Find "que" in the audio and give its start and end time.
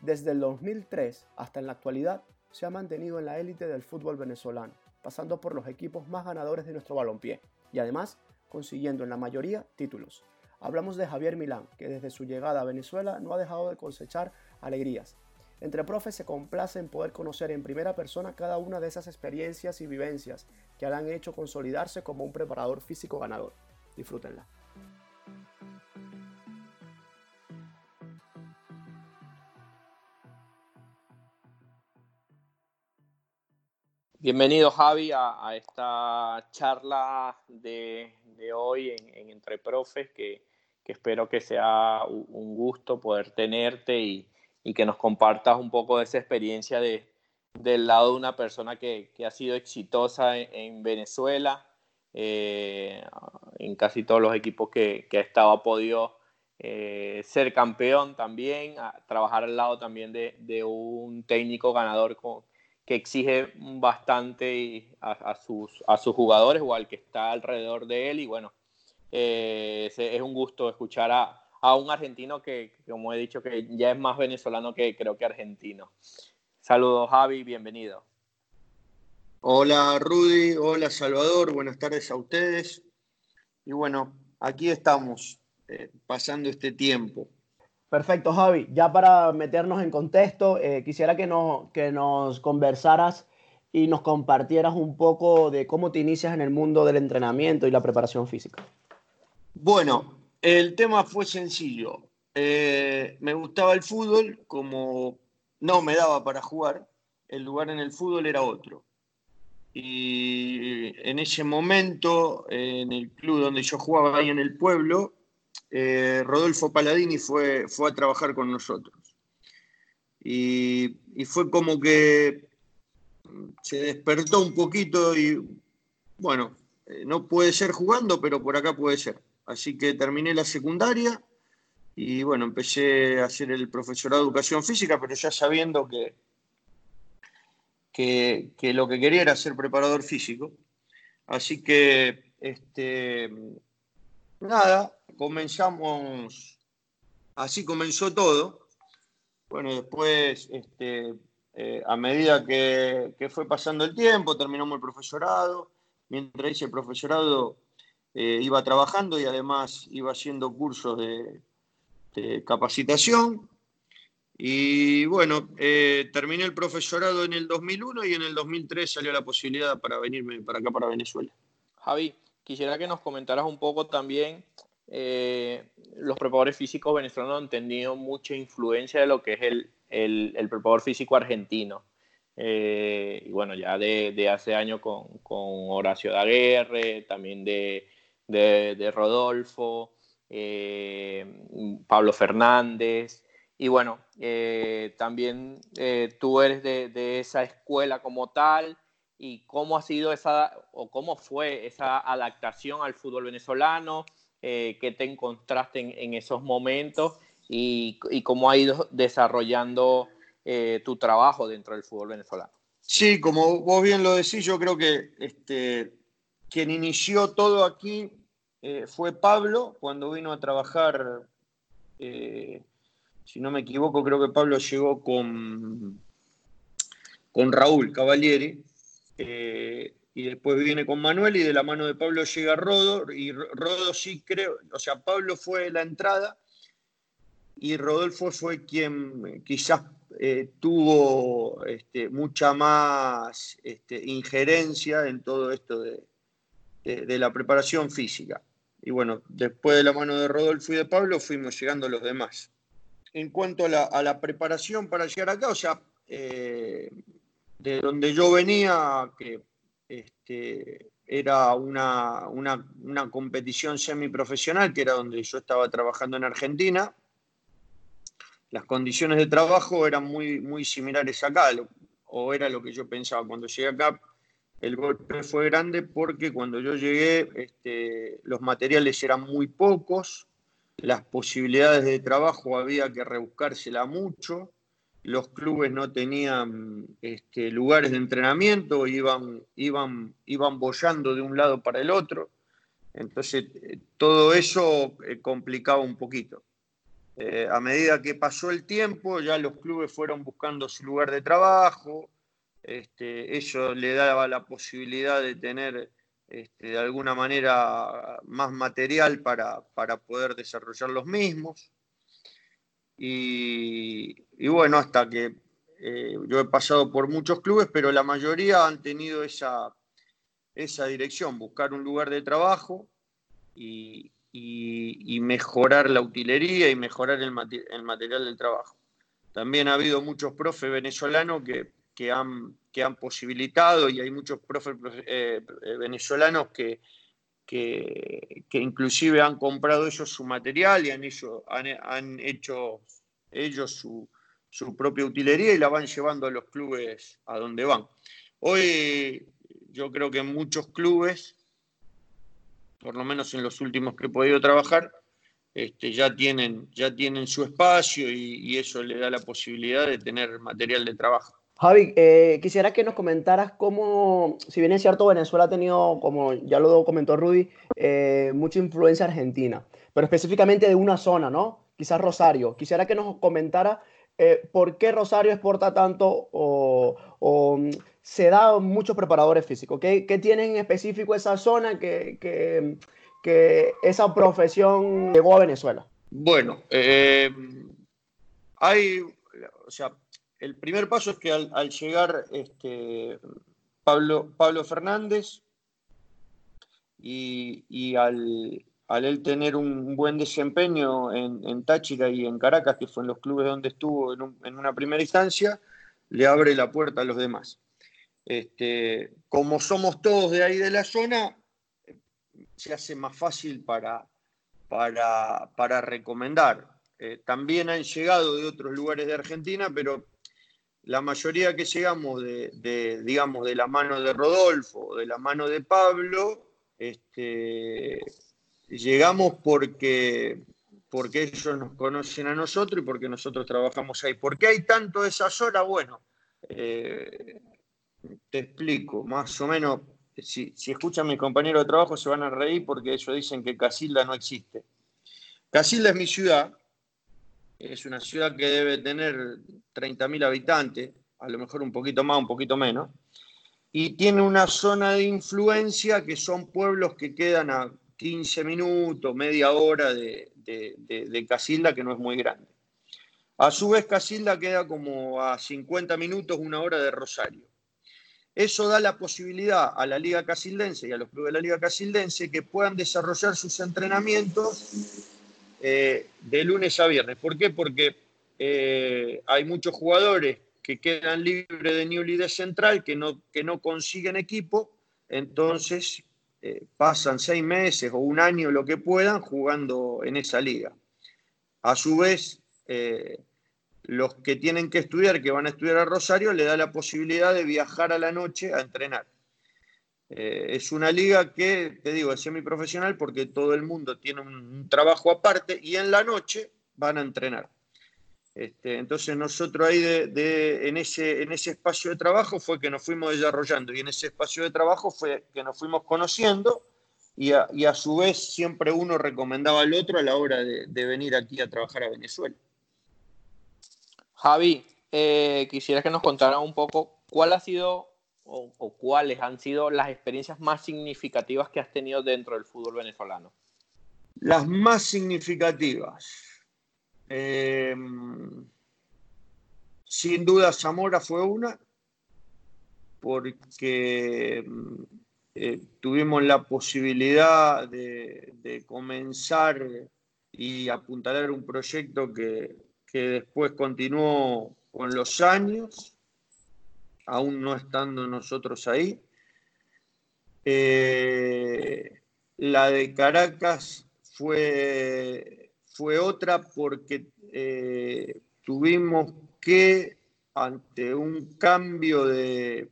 11.78-11.88, 20.78-20.86, 40.10-40.44, 41.26-41.40, 44.74-44.84, 48.78-49.10, 54.68-55.08, 62.90-62.96, 66.88-66.96, 72.42-72.78, 73.44-73.64, 74.74-74.96, 75.16-75.24, 91.16-91.26, 91.72-91.90, 121.80-122.48, 129.78-129.94, 135.88-136.14, 137.92-138.50, 138.58-138.72, 138.88-139.00, 141.62-142.32, 152.46-153.28, 172.78-172.88, 179.22-179.34, 204.80-204.92, 214.78-215.10, 224.26-224.32, 259.18-259.40, 264.72-264.82, 272.62-272.72, 282.92-283.02, 298.02-298.14, 315.08-315.34, 331.42-331.72, 332.00-332.10, 332.72-332.82, 336.48-336.80, 337.50-338.44, 350.12-350.22, 353.96-354.06, 362.72-362.84, 372.86-372.94, 381.78-382.16, 382.18-382.78, 383.22-383.74, 391.18-391.32, 402.78-402.86, 421.54-421.64, 443.42-443.56, 448.34-448.46, 456.04-456.16, 456.94-457.14, 461.74-461.84, 472.30-472.42, 480.62-480.78, 482.82-482.96, 483.32-483.44, 488.64-488.78, 494.14-494.36, 494.70-494.78, 495.20-495.30, 501.32-501.78, 512.58-512.70, 515.32-515.44, 525.82-525.90, 531.50-531.60, 552.12-552.56, 552.86-553.08, 569.40-569.98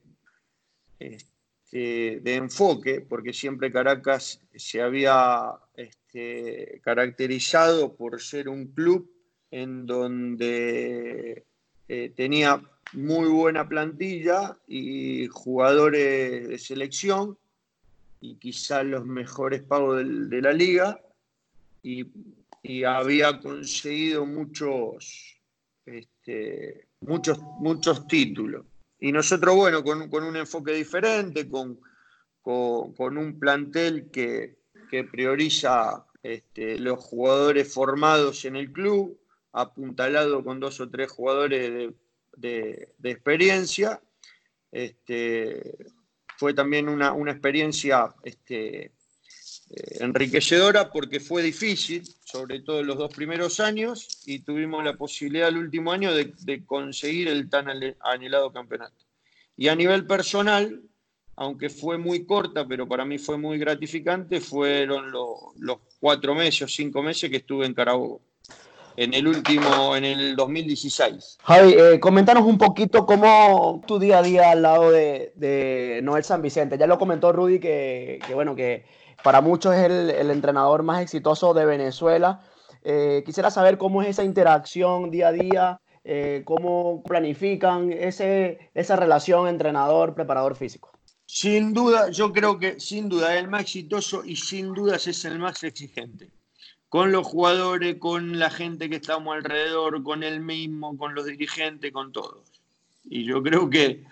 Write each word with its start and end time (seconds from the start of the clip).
este, 1.00 2.20
de 2.20 2.34
enfoque, 2.36 3.00
porque 3.00 3.32
siempre 3.32 3.72
Caracas 3.72 4.40
se 4.54 4.80
había 4.80 5.50
este, 5.74 6.80
caracterizado 6.84 7.96
por 7.96 8.22
ser 8.22 8.48
un 8.48 8.68
club 8.68 9.10
en 9.50 9.84
donde 9.84 11.44
eh, 11.88 12.12
tenía 12.14 12.62
muy 12.92 13.28
buena 13.28 13.68
plantilla 13.68 14.56
y 14.66 15.26
jugadores 15.28 16.48
de 16.48 16.58
selección 16.58 17.36
y 18.20 18.36
quizás 18.36 18.84
los 18.84 19.04
mejores 19.04 19.62
pagos 19.62 19.98
de, 20.04 20.42
la 20.42 20.52
liga. 20.52 21.00
Y 21.82 22.84
había 22.84 23.40
conseguido 23.40 24.26
muchos, 24.26 25.40
este, 25.86 26.88
muchos, 27.00 27.38
muchos 27.60 28.06
títulos. 28.08 28.66
Y 29.00 29.12
nosotros, 29.12 29.54
bueno, 29.54 29.84
con, 29.84 30.22
un 30.24 30.36
enfoque 30.36 30.72
diferente, 30.72 31.48
con, 31.48 31.78
con, 32.42 33.16
un 33.16 33.38
plantel 33.38 34.10
que, 34.10 34.58
prioriza 35.12 36.06
este, 36.22 36.78
los 36.78 36.98
jugadores 36.98 37.72
formados 37.72 38.44
en 38.44 38.56
el 38.56 38.72
club, 38.72 39.18
apuntalado 39.52 40.42
con 40.42 40.58
dos 40.58 40.80
o 40.80 40.88
tres 40.88 41.12
jugadores 41.12 41.70
de, 41.70 41.94
experiencia. 43.02 44.00
Este, 44.70 45.76
fue 46.36 46.54
también 46.54 46.88
una, 46.88 47.12
experiencia 47.30 48.14
este, 48.22 48.84
eh, 48.84 48.92
enriquecedora 50.00 50.90
porque 50.90 51.18
fue 51.18 51.42
difícil, 51.42 52.04
sobre 52.24 52.60
todo 52.60 52.80
en 52.80 52.86
los 52.86 52.96
dos 52.96 53.12
primeros 53.12 53.58
años, 53.60 54.22
y 54.24 54.40
tuvimos 54.40 54.84
la 54.84 54.96
posibilidad 54.96 55.48
el 55.48 55.58
último 55.58 55.90
año 55.90 56.12
de, 56.14 56.64
conseguir 56.64 57.28
el 57.28 57.50
tan 57.50 57.66
anhelado 58.00 58.52
campeonato. 58.52 59.04
Y 59.56 59.66
a 59.68 59.74
nivel 59.74 60.06
personal, 60.06 60.80
aunque 61.34 61.70
fue 61.70 61.98
muy 61.98 62.24
corta, 62.24 62.66
pero 62.68 62.86
para 62.86 63.04
mí 63.04 63.18
fue 63.18 63.36
muy 63.36 63.58
gratificante, 63.58 64.40
fueron 64.40 65.10
los 65.10 65.78
cuatro 65.98 66.34
meses 66.36 66.62
o 66.62 66.68
cinco 66.68 67.02
meses 67.02 67.30
que 67.30 67.38
estuve 67.38 67.66
en 67.66 67.74
Carabobo 67.74 68.27
en 68.98 69.14
el 69.14 69.28
último, 69.28 69.94
en 69.94 70.04
el 70.04 70.34
2016. 70.34 71.38
Javi, 71.44 71.72
eh, 71.72 72.00
coméntanos 72.00 72.42
un 72.42 72.58
poquito 72.58 73.06
cómo 73.06 73.80
tu 73.86 74.00
día 74.00 74.18
a 74.18 74.22
día 74.22 74.50
al 74.50 74.62
lado 74.62 74.90
de, 74.90 76.00
Noel 76.02 76.24
San 76.24 76.42
Vicente. 76.42 76.76
Ya 76.76 76.88
lo 76.88 76.98
comentó 76.98 77.32
Rudy 77.32 77.60
que, 77.60 78.18
bueno, 78.34 78.56
que 78.56 78.84
para 79.22 79.40
muchos 79.40 79.76
es 79.76 79.84
el, 79.84 80.30
entrenador 80.30 80.82
más 80.82 81.00
exitoso 81.00 81.54
de 81.54 81.64
Venezuela. 81.64 82.40
Eh, 82.82 83.22
quisiera 83.24 83.52
saber 83.52 83.78
cómo 83.78 84.02
es 84.02 84.08
esa 84.08 84.24
interacción 84.24 85.12
día 85.12 85.28
a 85.28 85.32
día, 85.32 85.80
eh, 86.02 86.42
cómo 86.44 87.04
planifican 87.04 87.92
ese, 87.92 88.70
esa 88.74 88.96
relación 88.96 89.46
entrenador-preparador 89.46 90.56
físico. 90.56 90.90
Sin 91.24 91.72
duda, 91.72 92.10
yo 92.10 92.32
creo 92.32 92.58
que 92.58 92.80
sin 92.80 93.08
duda 93.08 93.36
es 93.36 93.42
el 93.42 93.48
más 93.48 93.62
exitoso 93.62 94.24
y 94.24 94.34
sin 94.34 94.74
dudas 94.74 95.06
es 95.06 95.24
el 95.24 95.38
más 95.38 95.62
exigente 95.62 96.32
con 96.88 97.12
los 97.12 97.26
jugadores, 97.26 97.96
con 97.98 98.38
la 98.38 98.50
gente 98.50 98.88
que 98.88 98.96
estamos 98.96 99.34
alrededor, 99.36 100.02
con 100.02 100.22
él 100.22 100.40
mismo, 100.40 100.96
con 100.96 101.14
los 101.14 101.26
dirigentes, 101.26 101.92
con 101.92 102.12
todos. 102.12 102.50
Y 103.04 103.24
yo 103.24 103.42
creo 103.42 103.68
que 103.68 104.04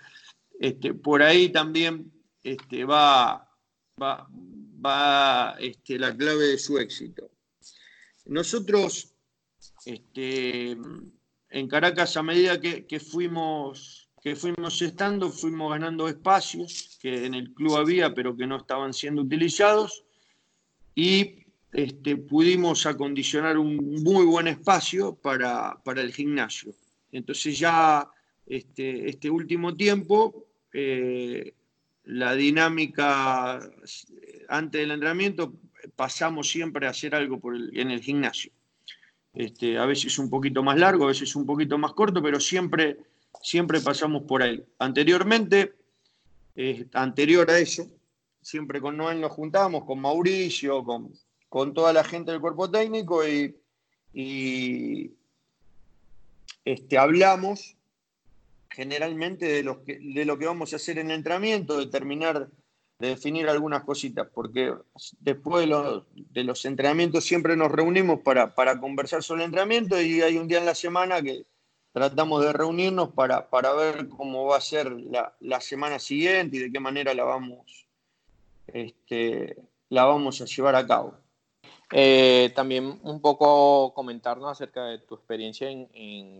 este, 0.59 0.93
por 0.93 1.23
ahí 1.23 1.49
también 1.49 2.11
este, 2.43 2.85
va, 2.85 3.51
va, 3.99 5.55
este, 5.59 5.97
la 5.97 6.15
clave 6.15 6.45
de 6.45 6.57
su 6.57 6.77
éxito. 6.77 7.29
Nosotros 8.25 9.13
este, 9.85 10.77
en 11.49 11.67
Caracas, 11.67 12.15
a 12.17 12.23
medida 12.23 12.59
que, 12.59 12.85
que, 12.85 12.99
fuimos, 12.99 14.09
que 14.21 14.35
fuimos 14.35 14.81
estando, 14.81 15.29
fuimos 15.29 15.71
ganando 15.71 16.07
espacios 16.07 16.97
que 17.01 17.25
en 17.25 17.33
el 17.33 17.53
club 17.53 17.77
había, 17.77 18.13
pero 18.13 18.35
que 18.35 18.45
no 18.45 18.57
estaban 18.57 18.93
siendo 18.93 19.21
utilizados. 19.23 20.03
Y 20.93 21.46
este, 21.71 22.15
pudimos 22.17 22.85
acondicionar 22.85 23.57
un 23.57 23.77
muy 24.03 24.25
buen 24.25 24.47
espacio 24.47 25.15
para, 25.15 25.79
el 25.95 26.13
gimnasio. 26.13 26.73
Entonces 27.11 27.59
ya 27.59 28.09
este, 28.45 29.09
este 29.09 29.29
último 29.29 29.75
tiempo, 29.75 30.45
eh, 30.73 31.53
la 32.05 32.35
dinámica 32.35 33.59
antes 34.49 34.81
del 34.81 34.91
entrenamiento, 34.91 35.53
pasamos 35.95 36.49
siempre 36.49 36.87
a 36.87 36.91
hacer 36.91 37.15
algo 37.15 37.39
en 37.73 37.91
el 37.91 38.01
gimnasio. 38.01 38.51
Este, 39.33 39.77
a 39.77 39.85
veces 39.85 40.17
un 40.17 40.29
poquito 40.29 40.63
más 40.63 40.77
largo, 40.79 41.03
a 41.03 41.09
veces 41.09 41.35
un 41.35 41.45
poquito 41.45 41.77
más 41.77 41.93
corto, 41.93 42.21
pero 42.23 42.39
siempre, 42.39 42.97
siempre 43.41 43.81
pasamos 43.81 44.23
por 44.23 44.41
ahí. 44.41 44.63
Anteriormente, 44.79 45.75
eh, 46.55 46.87
anterior 46.93 47.49
a 47.51 47.59
eso, 47.59 47.85
siempre 48.41 48.81
con 48.81 48.97
Noel 48.97 49.21
nos 49.21 49.31
juntábamos, 49.31 49.85
con 49.85 49.99
Mauricio, 49.99 50.83
con, 50.83 51.11
con 51.49 51.73
toda 51.73 51.93
la 51.93 52.03
gente 52.03 52.31
del 52.31 52.41
cuerpo 52.41 52.69
técnico 52.69 53.27
y, 53.27 53.55
este, 56.65 56.97
hablamos 56.97 57.77
generalmente 58.69 59.45
de 59.45 59.63
lo, 59.63 59.83
que, 59.83 59.99
de 59.99 60.25
lo 60.25 60.37
que 60.37 60.45
vamos 60.45 60.73
a 60.73 60.75
hacer 60.77 60.99
en 60.99 61.11
el 61.11 61.17
entrenamiento, 61.17 61.77
de 61.77 61.87
terminar 61.87 62.49
de 62.99 63.09
definir 63.09 63.47
algunas 63.47 63.83
cositas, 63.83 64.27
porque 64.33 64.73
después 65.19 65.67
de 65.67 66.43
los, 66.43 66.65
entrenamientos 66.65 67.23
siempre 67.25 67.55
nos 67.55 67.71
reunimos 67.71 68.21
para, 68.21 68.53
conversar 68.79 69.21
sobre 69.21 69.43
el 69.43 69.45
entrenamiento 69.45 70.01
y 70.01 70.21
hay 70.21 70.37
un 70.37 70.47
día 70.47 70.59
en 70.59 70.65
la 70.65 70.73
semana 70.73 71.21
que 71.21 71.45
tratamos 71.93 72.43
de 72.43 72.53
reunirnos 72.53 73.11
para, 73.11 73.49
para 73.49 73.73
ver 73.73 74.09
cómo 74.09 74.45
va 74.45 74.57
a 74.57 74.61
ser 74.61 74.91
la, 74.91 75.61
semana 75.61 75.99
siguiente 75.99 76.57
y 76.57 76.59
de 76.61 76.71
qué 76.71 76.79
manera 76.79 77.13
la 77.13 77.23
vamos, 77.23 77.87
este, 78.67 79.55
la 79.89 80.05
vamos 80.05 80.41
a 80.41 80.45
llevar 80.45 80.75
a 80.75 80.87
cabo. 80.87 81.19
Eh, 81.91 82.51
también 82.53 82.99
un 83.03 83.21
poco 83.21 83.93
comentarnos 83.93 84.51
acerca 84.51 84.83
de 84.85 84.99
tu 84.99 85.15
experiencia 85.15 85.69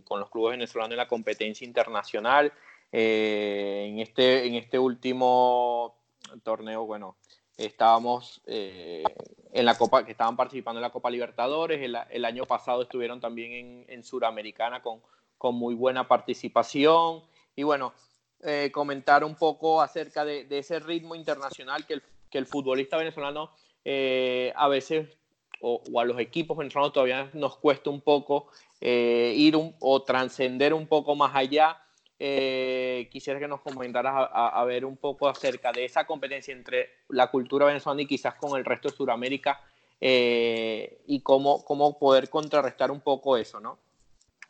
con 0.03 0.19
los 0.19 0.29
clubes 0.29 0.51
venezolanos 0.51 0.91
en 0.91 0.97
la 0.97 1.07
competencia 1.07 1.65
internacional. 1.65 2.51
Eh, 2.91 3.85
en, 3.89 3.99
este, 3.99 4.45
en 4.45 4.55
este 4.55 4.77
último 4.77 5.95
torneo, 6.43 6.85
bueno, 6.85 7.15
estábamos 7.55 8.41
eh, 8.45 9.03
en 9.53 9.65
la 9.65 9.77
Copa, 9.77 10.05
que 10.05 10.11
estaban 10.11 10.35
participando 10.35 10.79
en 10.79 10.83
la 10.83 10.91
Copa 10.91 11.09
Libertadores. 11.09 11.81
El, 11.81 12.25
año 12.25 12.45
pasado 12.45 12.81
estuvieron 12.81 13.21
también 13.21 13.53
en, 13.53 13.85
en 13.87 14.03
Suramericana 14.03 14.81
con, 14.81 15.01
con 15.37 15.55
muy 15.55 15.75
buena 15.75 16.07
participación. 16.09 17.23
Y 17.55 17.63
bueno, 17.63 17.93
comentar 18.71 19.23
un 19.23 19.35
poco 19.35 19.81
acerca 19.81 20.25
de, 20.25 20.45
ese 20.51 20.79
ritmo 20.79 21.15
internacional 21.15 21.87
que 21.87 21.95
el, 21.95 22.03
que 22.29 22.37
el 22.37 22.45
futbolista 22.45 22.97
venezolano 22.97 23.51
a 24.55 24.67
veces 24.67 25.07
o, 25.61 25.81
a 25.99 26.05
los 26.05 26.19
equipos 26.19 26.57
venezolanos 26.57 26.93
todavía 26.93 27.29
nos 27.33 27.57
cuesta 27.57 27.89
un 27.89 28.01
poco 28.01 28.47
eh, 28.81 29.33
ir 29.35 29.55
o 29.79 30.03
trascender 30.03 30.73
un 30.73 30.87
poco 30.87 31.15
más 31.15 31.35
allá. 31.35 31.81
Eh, 32.19 33.09
quisiera 33.11 33.39
que 33.39 33.47
nos 33.47 33.61
comentaras 33.61 34.29
a, 34.33 34.63
ver 34.65 34.85
un 34.85 34.97
poco 34.97 35.29
acerca 35.29 35.71
de 35.71 35.85
esa 35.85 36.05
competencia 36.05 36.51
entre 36.51 36.89
la 37.09 37.29
cultura 37.29 37.67
venezolana 37.67 38.01
y 38.01 38.07
quizás 38.07 38.33
con 38.35 38.57
el 38.57 38.65
resto 38.65 38.89
de 38.89 38.95
Sudamérica 38.95 39.61
eh, 40.01 40.99
y 41.05 41.21
cómo, 41.21 41.63
cómo 41.63 41.99
poder 41.99 42.27
contrarrestar 42.29 42.89
un 42.89 43.01
poco 43.01 43.37
eso, 43.37 43.59
¿no? 43.59 43.77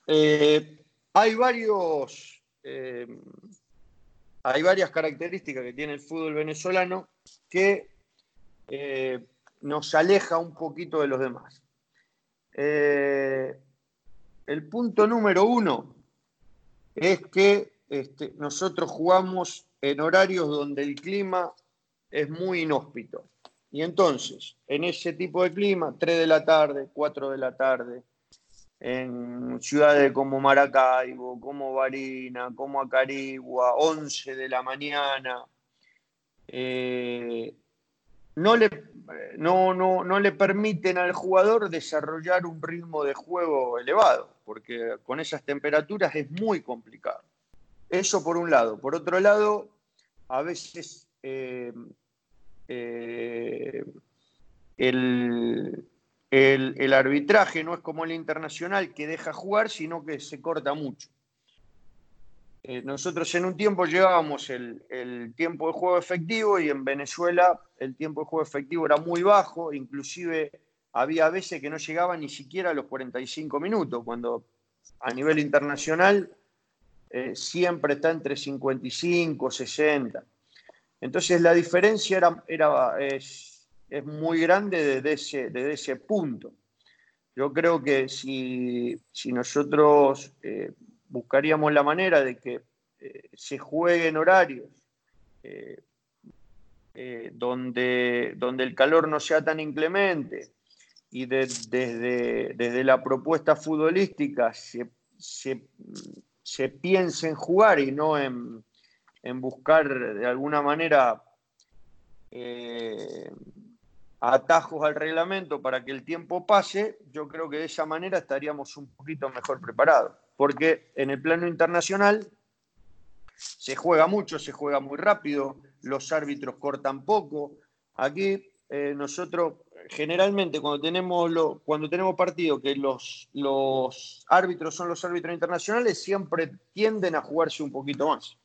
hay 0.07 1.35
varios, 1.35 2.41
hay 4.43 4.61
varias 4.61 4.89
características 4.89 5.63
que 5.63 5.73
tiene 5.73 5.91
el 5.91 5.99
fútbol 5.99 6.35
venezolano 6.35 7.09
que 7.49 7.89
nos 9.61 9.95
aleja 9.95 10.37
un 10.37 10.53
poquito 10.53 11.01
de 11.01 11.07
los 11.07 11.19
demás. 11.19 11.61
Eh, 12.53 13.59
el 14.45 14.67
punto 14.67 15.07
número 15.07 15.45
uno 15.45 15.95
es 16.95 17.25
que 17.27 17.73
este, 17.89 18.33
nosotros 18.37 18.89
jugamos 18.89 19.65
en 19.81 20.01
horarios 20.01 20.47
donde 20.47 20.83
el 20.83 20.95
clima 20.95 21.51
es 22.09 22.29
muy 22.29 22.61
inhóspito. 22.61 23.25
Y 23.71 23.81
entonces, 23.81 24.55
en 24.67 24.83
ese 24.85 25.13
tipo 25.13 25.43
de 25.43 25.53
clima, 25.53 25.93
3 25.97 26.19
de 26.19 26.27
la 26.27 26.43
tarde, 26.43 26.87
4 26.93 27.29
de 27.29 27.37
la 27.37 27.55
tarde, 27.55 28.03
en 28.79 29.59
ciudades 29.61 30.11
como 30.11 30.39
Maracaibo, 30.39 31.39
como 31.39 31.73
Barina, 31.73 32.49
como 32.55 32.81
Acarigua, 32.81 33.73
11 33.75 34.35
de 34.35 34.49
la 34.49 34.61
mañana, 34.61 35.43
eh, 36.47 37.53
no 38.37 38.55
le, 38.55 38.69
no, 39.37 39.73
no, 39.73 40.19
le 40.19 40.31
permiten 40.31 40.99
al 40.99 41.11
jugador 41.11 41.69
desarrollar 41.69 42.45
un 42.45 42.61
ritmo 42.61 43.03
de 43.03 43.15
juego 43.15 43.79
elevado, 43.79 44.29
porque 44.45 44.97
con 45.03 45.19
esas 45.19 45.41
temperaturas 45.41 46.15
es 46.15 46.29
muy 46.29 46.61
complicado. 46.61 47.23
Eso 47.89 48.23
por 48.23 48.37
un 48.37 48.51
lado. 48.51 48.79
Por 48.79 48.93
otro 48.93 49.19
lado, 49.19 49.69
a 50.27 50.43
veces 50.43 51.07
eh, 51.23 51.73
eh, 52.67 53.83
el, 54.77 55.83
el 56.29 56.93
arbitraje 56.93 57.63
no 57.63 57.73
es 57.73 57.79
como 57.79 58.05
el 58.05 58.11
internacional 58.11 58.93
que 58.93 59.07
deja 59.07 59.33
jugar, 59.33 59.71
sino 59.71 60.05
que 60.05 60.19
se 60.19 60.39
corta 60.39 60.75
mucho. 60.75 61.09
Eh, 62.69 62.81
nosotros 62.81 63.33
en 63.35 63.45
un 63.45 63.55
tiempo 63.55 63.85
llevábamos 63.85 64.49
el, 64.49 65.33
tiempo 65.37 65.67
de 65.67 65.73
juego 65.73 65.97
efectivo 65.97 66.59
y 66.59 66.69
en 66.69 66.83
Venezuela 66.83 67.61
el 67.79 67.95
tiempo 67.95 68.21
de 68.21 68.25
juego 68.25 68.43
efectivo 68.43 68.85
era 68.85 68.97
muy 68.97 69.23
bajo, 69.23 69.73
inclusive 69.73 70.51
había 70.93 71.29
veces 71.29 71.61
que 71.61 71.69
no 71.69 71.77
llegaba 71.77 72.17
ni 72.17 72.29
siquiera 72.29 72.71
a 72.71 72.73
los 72.73 72.85
45 72.85 73.59
minutos, 73.59 74.03
cuando 74.03 74.45
a 74.99 75.13
nivel 75.13 75.39
internacional 75.39 76.31
eh, 77.09 77.35
siempre 77.35 77.93
está 77.93 78.11
entre 78.11 78.35
55, 78.35 79.51
60. 79.51 80.23
Entonces 81.01 81.41
la 81.41 81.53
diferencia 81.53 82.43
era, 82.47 82.97
es, 82.99 83.67
muy 84.03 84.41
grande 84.41 84.83
desde 84.83 85.13
ese, 85.13 85.49
desde 85.49 85.73
ese 85.73 85.95
punto. 85.97 86.51
Yo 87.35 87.53
creo 87.53 87.83
que 87.83 88.09
si, 88.09 88.99
nosotros 89.25 90.33
eh, 90.41 90.71
buscaríamos 91.07 91.71
la 91.71 91.83
manera 91.83 92.23
de 92.23 92.37
que 92.37 92.61
eh, 92.99 93.29
se 93.33 93.59
juegue 93.59 94.07
en 94.07 94.17
horarios 94.17 94.65
eh, 96.99 97.29
donde, 97.31 98.33
donde 98.37 98.63
el 98.63 98.73
calor 98.73 99.07
no 99.07 99.19
sea 99.19 99.45
tan 99.45 99.59
inclemente 99.59 100.55
y 101.11 101.27
desde, 101.27 102.55
desde 102.55 102.83
la 102.83 103.03
propuesta 103.03 103.55
futbolística 103.55 104.51
se, 104.51 104.89
se, 105.19 106.69
piense 106.69 107.27
en 107.27 107.35
jugar 107.35 107.79
y 107.79 107.91
no 107.91 108.17
en, 108.17 108.63
en 109.21 109.41
buscar 109.41 110.15
de 110.15 110.25
alguna 110.25 110.63
manera 110.63 111.21
atajos 114.19 114.83
al 114.83 114.95
reglamento 114.95 115.61
para 115.61 115.85
que 115.85 115.91
el 115.91 116.03
tiempo 116.03 116.47
pase, 116.47 116.97
yo 117.11 117.27
creo 117.27 117.47
que 117.47 117.57
de 117.57 117.65
esa 117.65 117.85
manera 117.85 118.17
estaríamos 118.17 118.75
un 118.75 118.87
poquito 118.87 119.29
mejor 119.29 119.61
preparados. 119.61 120.13
Porque 120.35 120.91
en 120.95 121.11
el 121.11 121.21
plano 121.21 121.47
internacional 121.47 122.27
se 123.35 123.75
juega 123.75 124.07
mucho, 124.07 124.39
se 124.39 124.51
juega 124.51 124.79
muy 124.79 124.97
rápido, 124.97 125.57
los 125.81 126.11
árbitros 126.11 126.55
cortan 126.55 127.05
poco. 127.05 127.53
Aquí 127.95 128.51
eh, 128.69 128.93
nosotros 128.95 129.53
generalmente 129.89 130.59
cuando 130.59 130.81
tenemos, 130.81 131.29
lo, 131.31 131.59
cuando 131.59 131.89
tenemos 131.89 132.15
partido 132.15 132.61
que 132.61 132.75
los, 132.75 133.29
los 133.33 134.25
árbitros 134.27 134.75
son 134.75 134.89
los 134.89 135.03
árbitros 135.05 135.33
internacionales, 135.33 136.01
siempre 136.01 136.51
tienden 136.73 137.15
a 137.15 137.21
jugarse 137.21 137.63
un 137.63 137.71
poquito 137.71 138.07
más. 138.07 138.37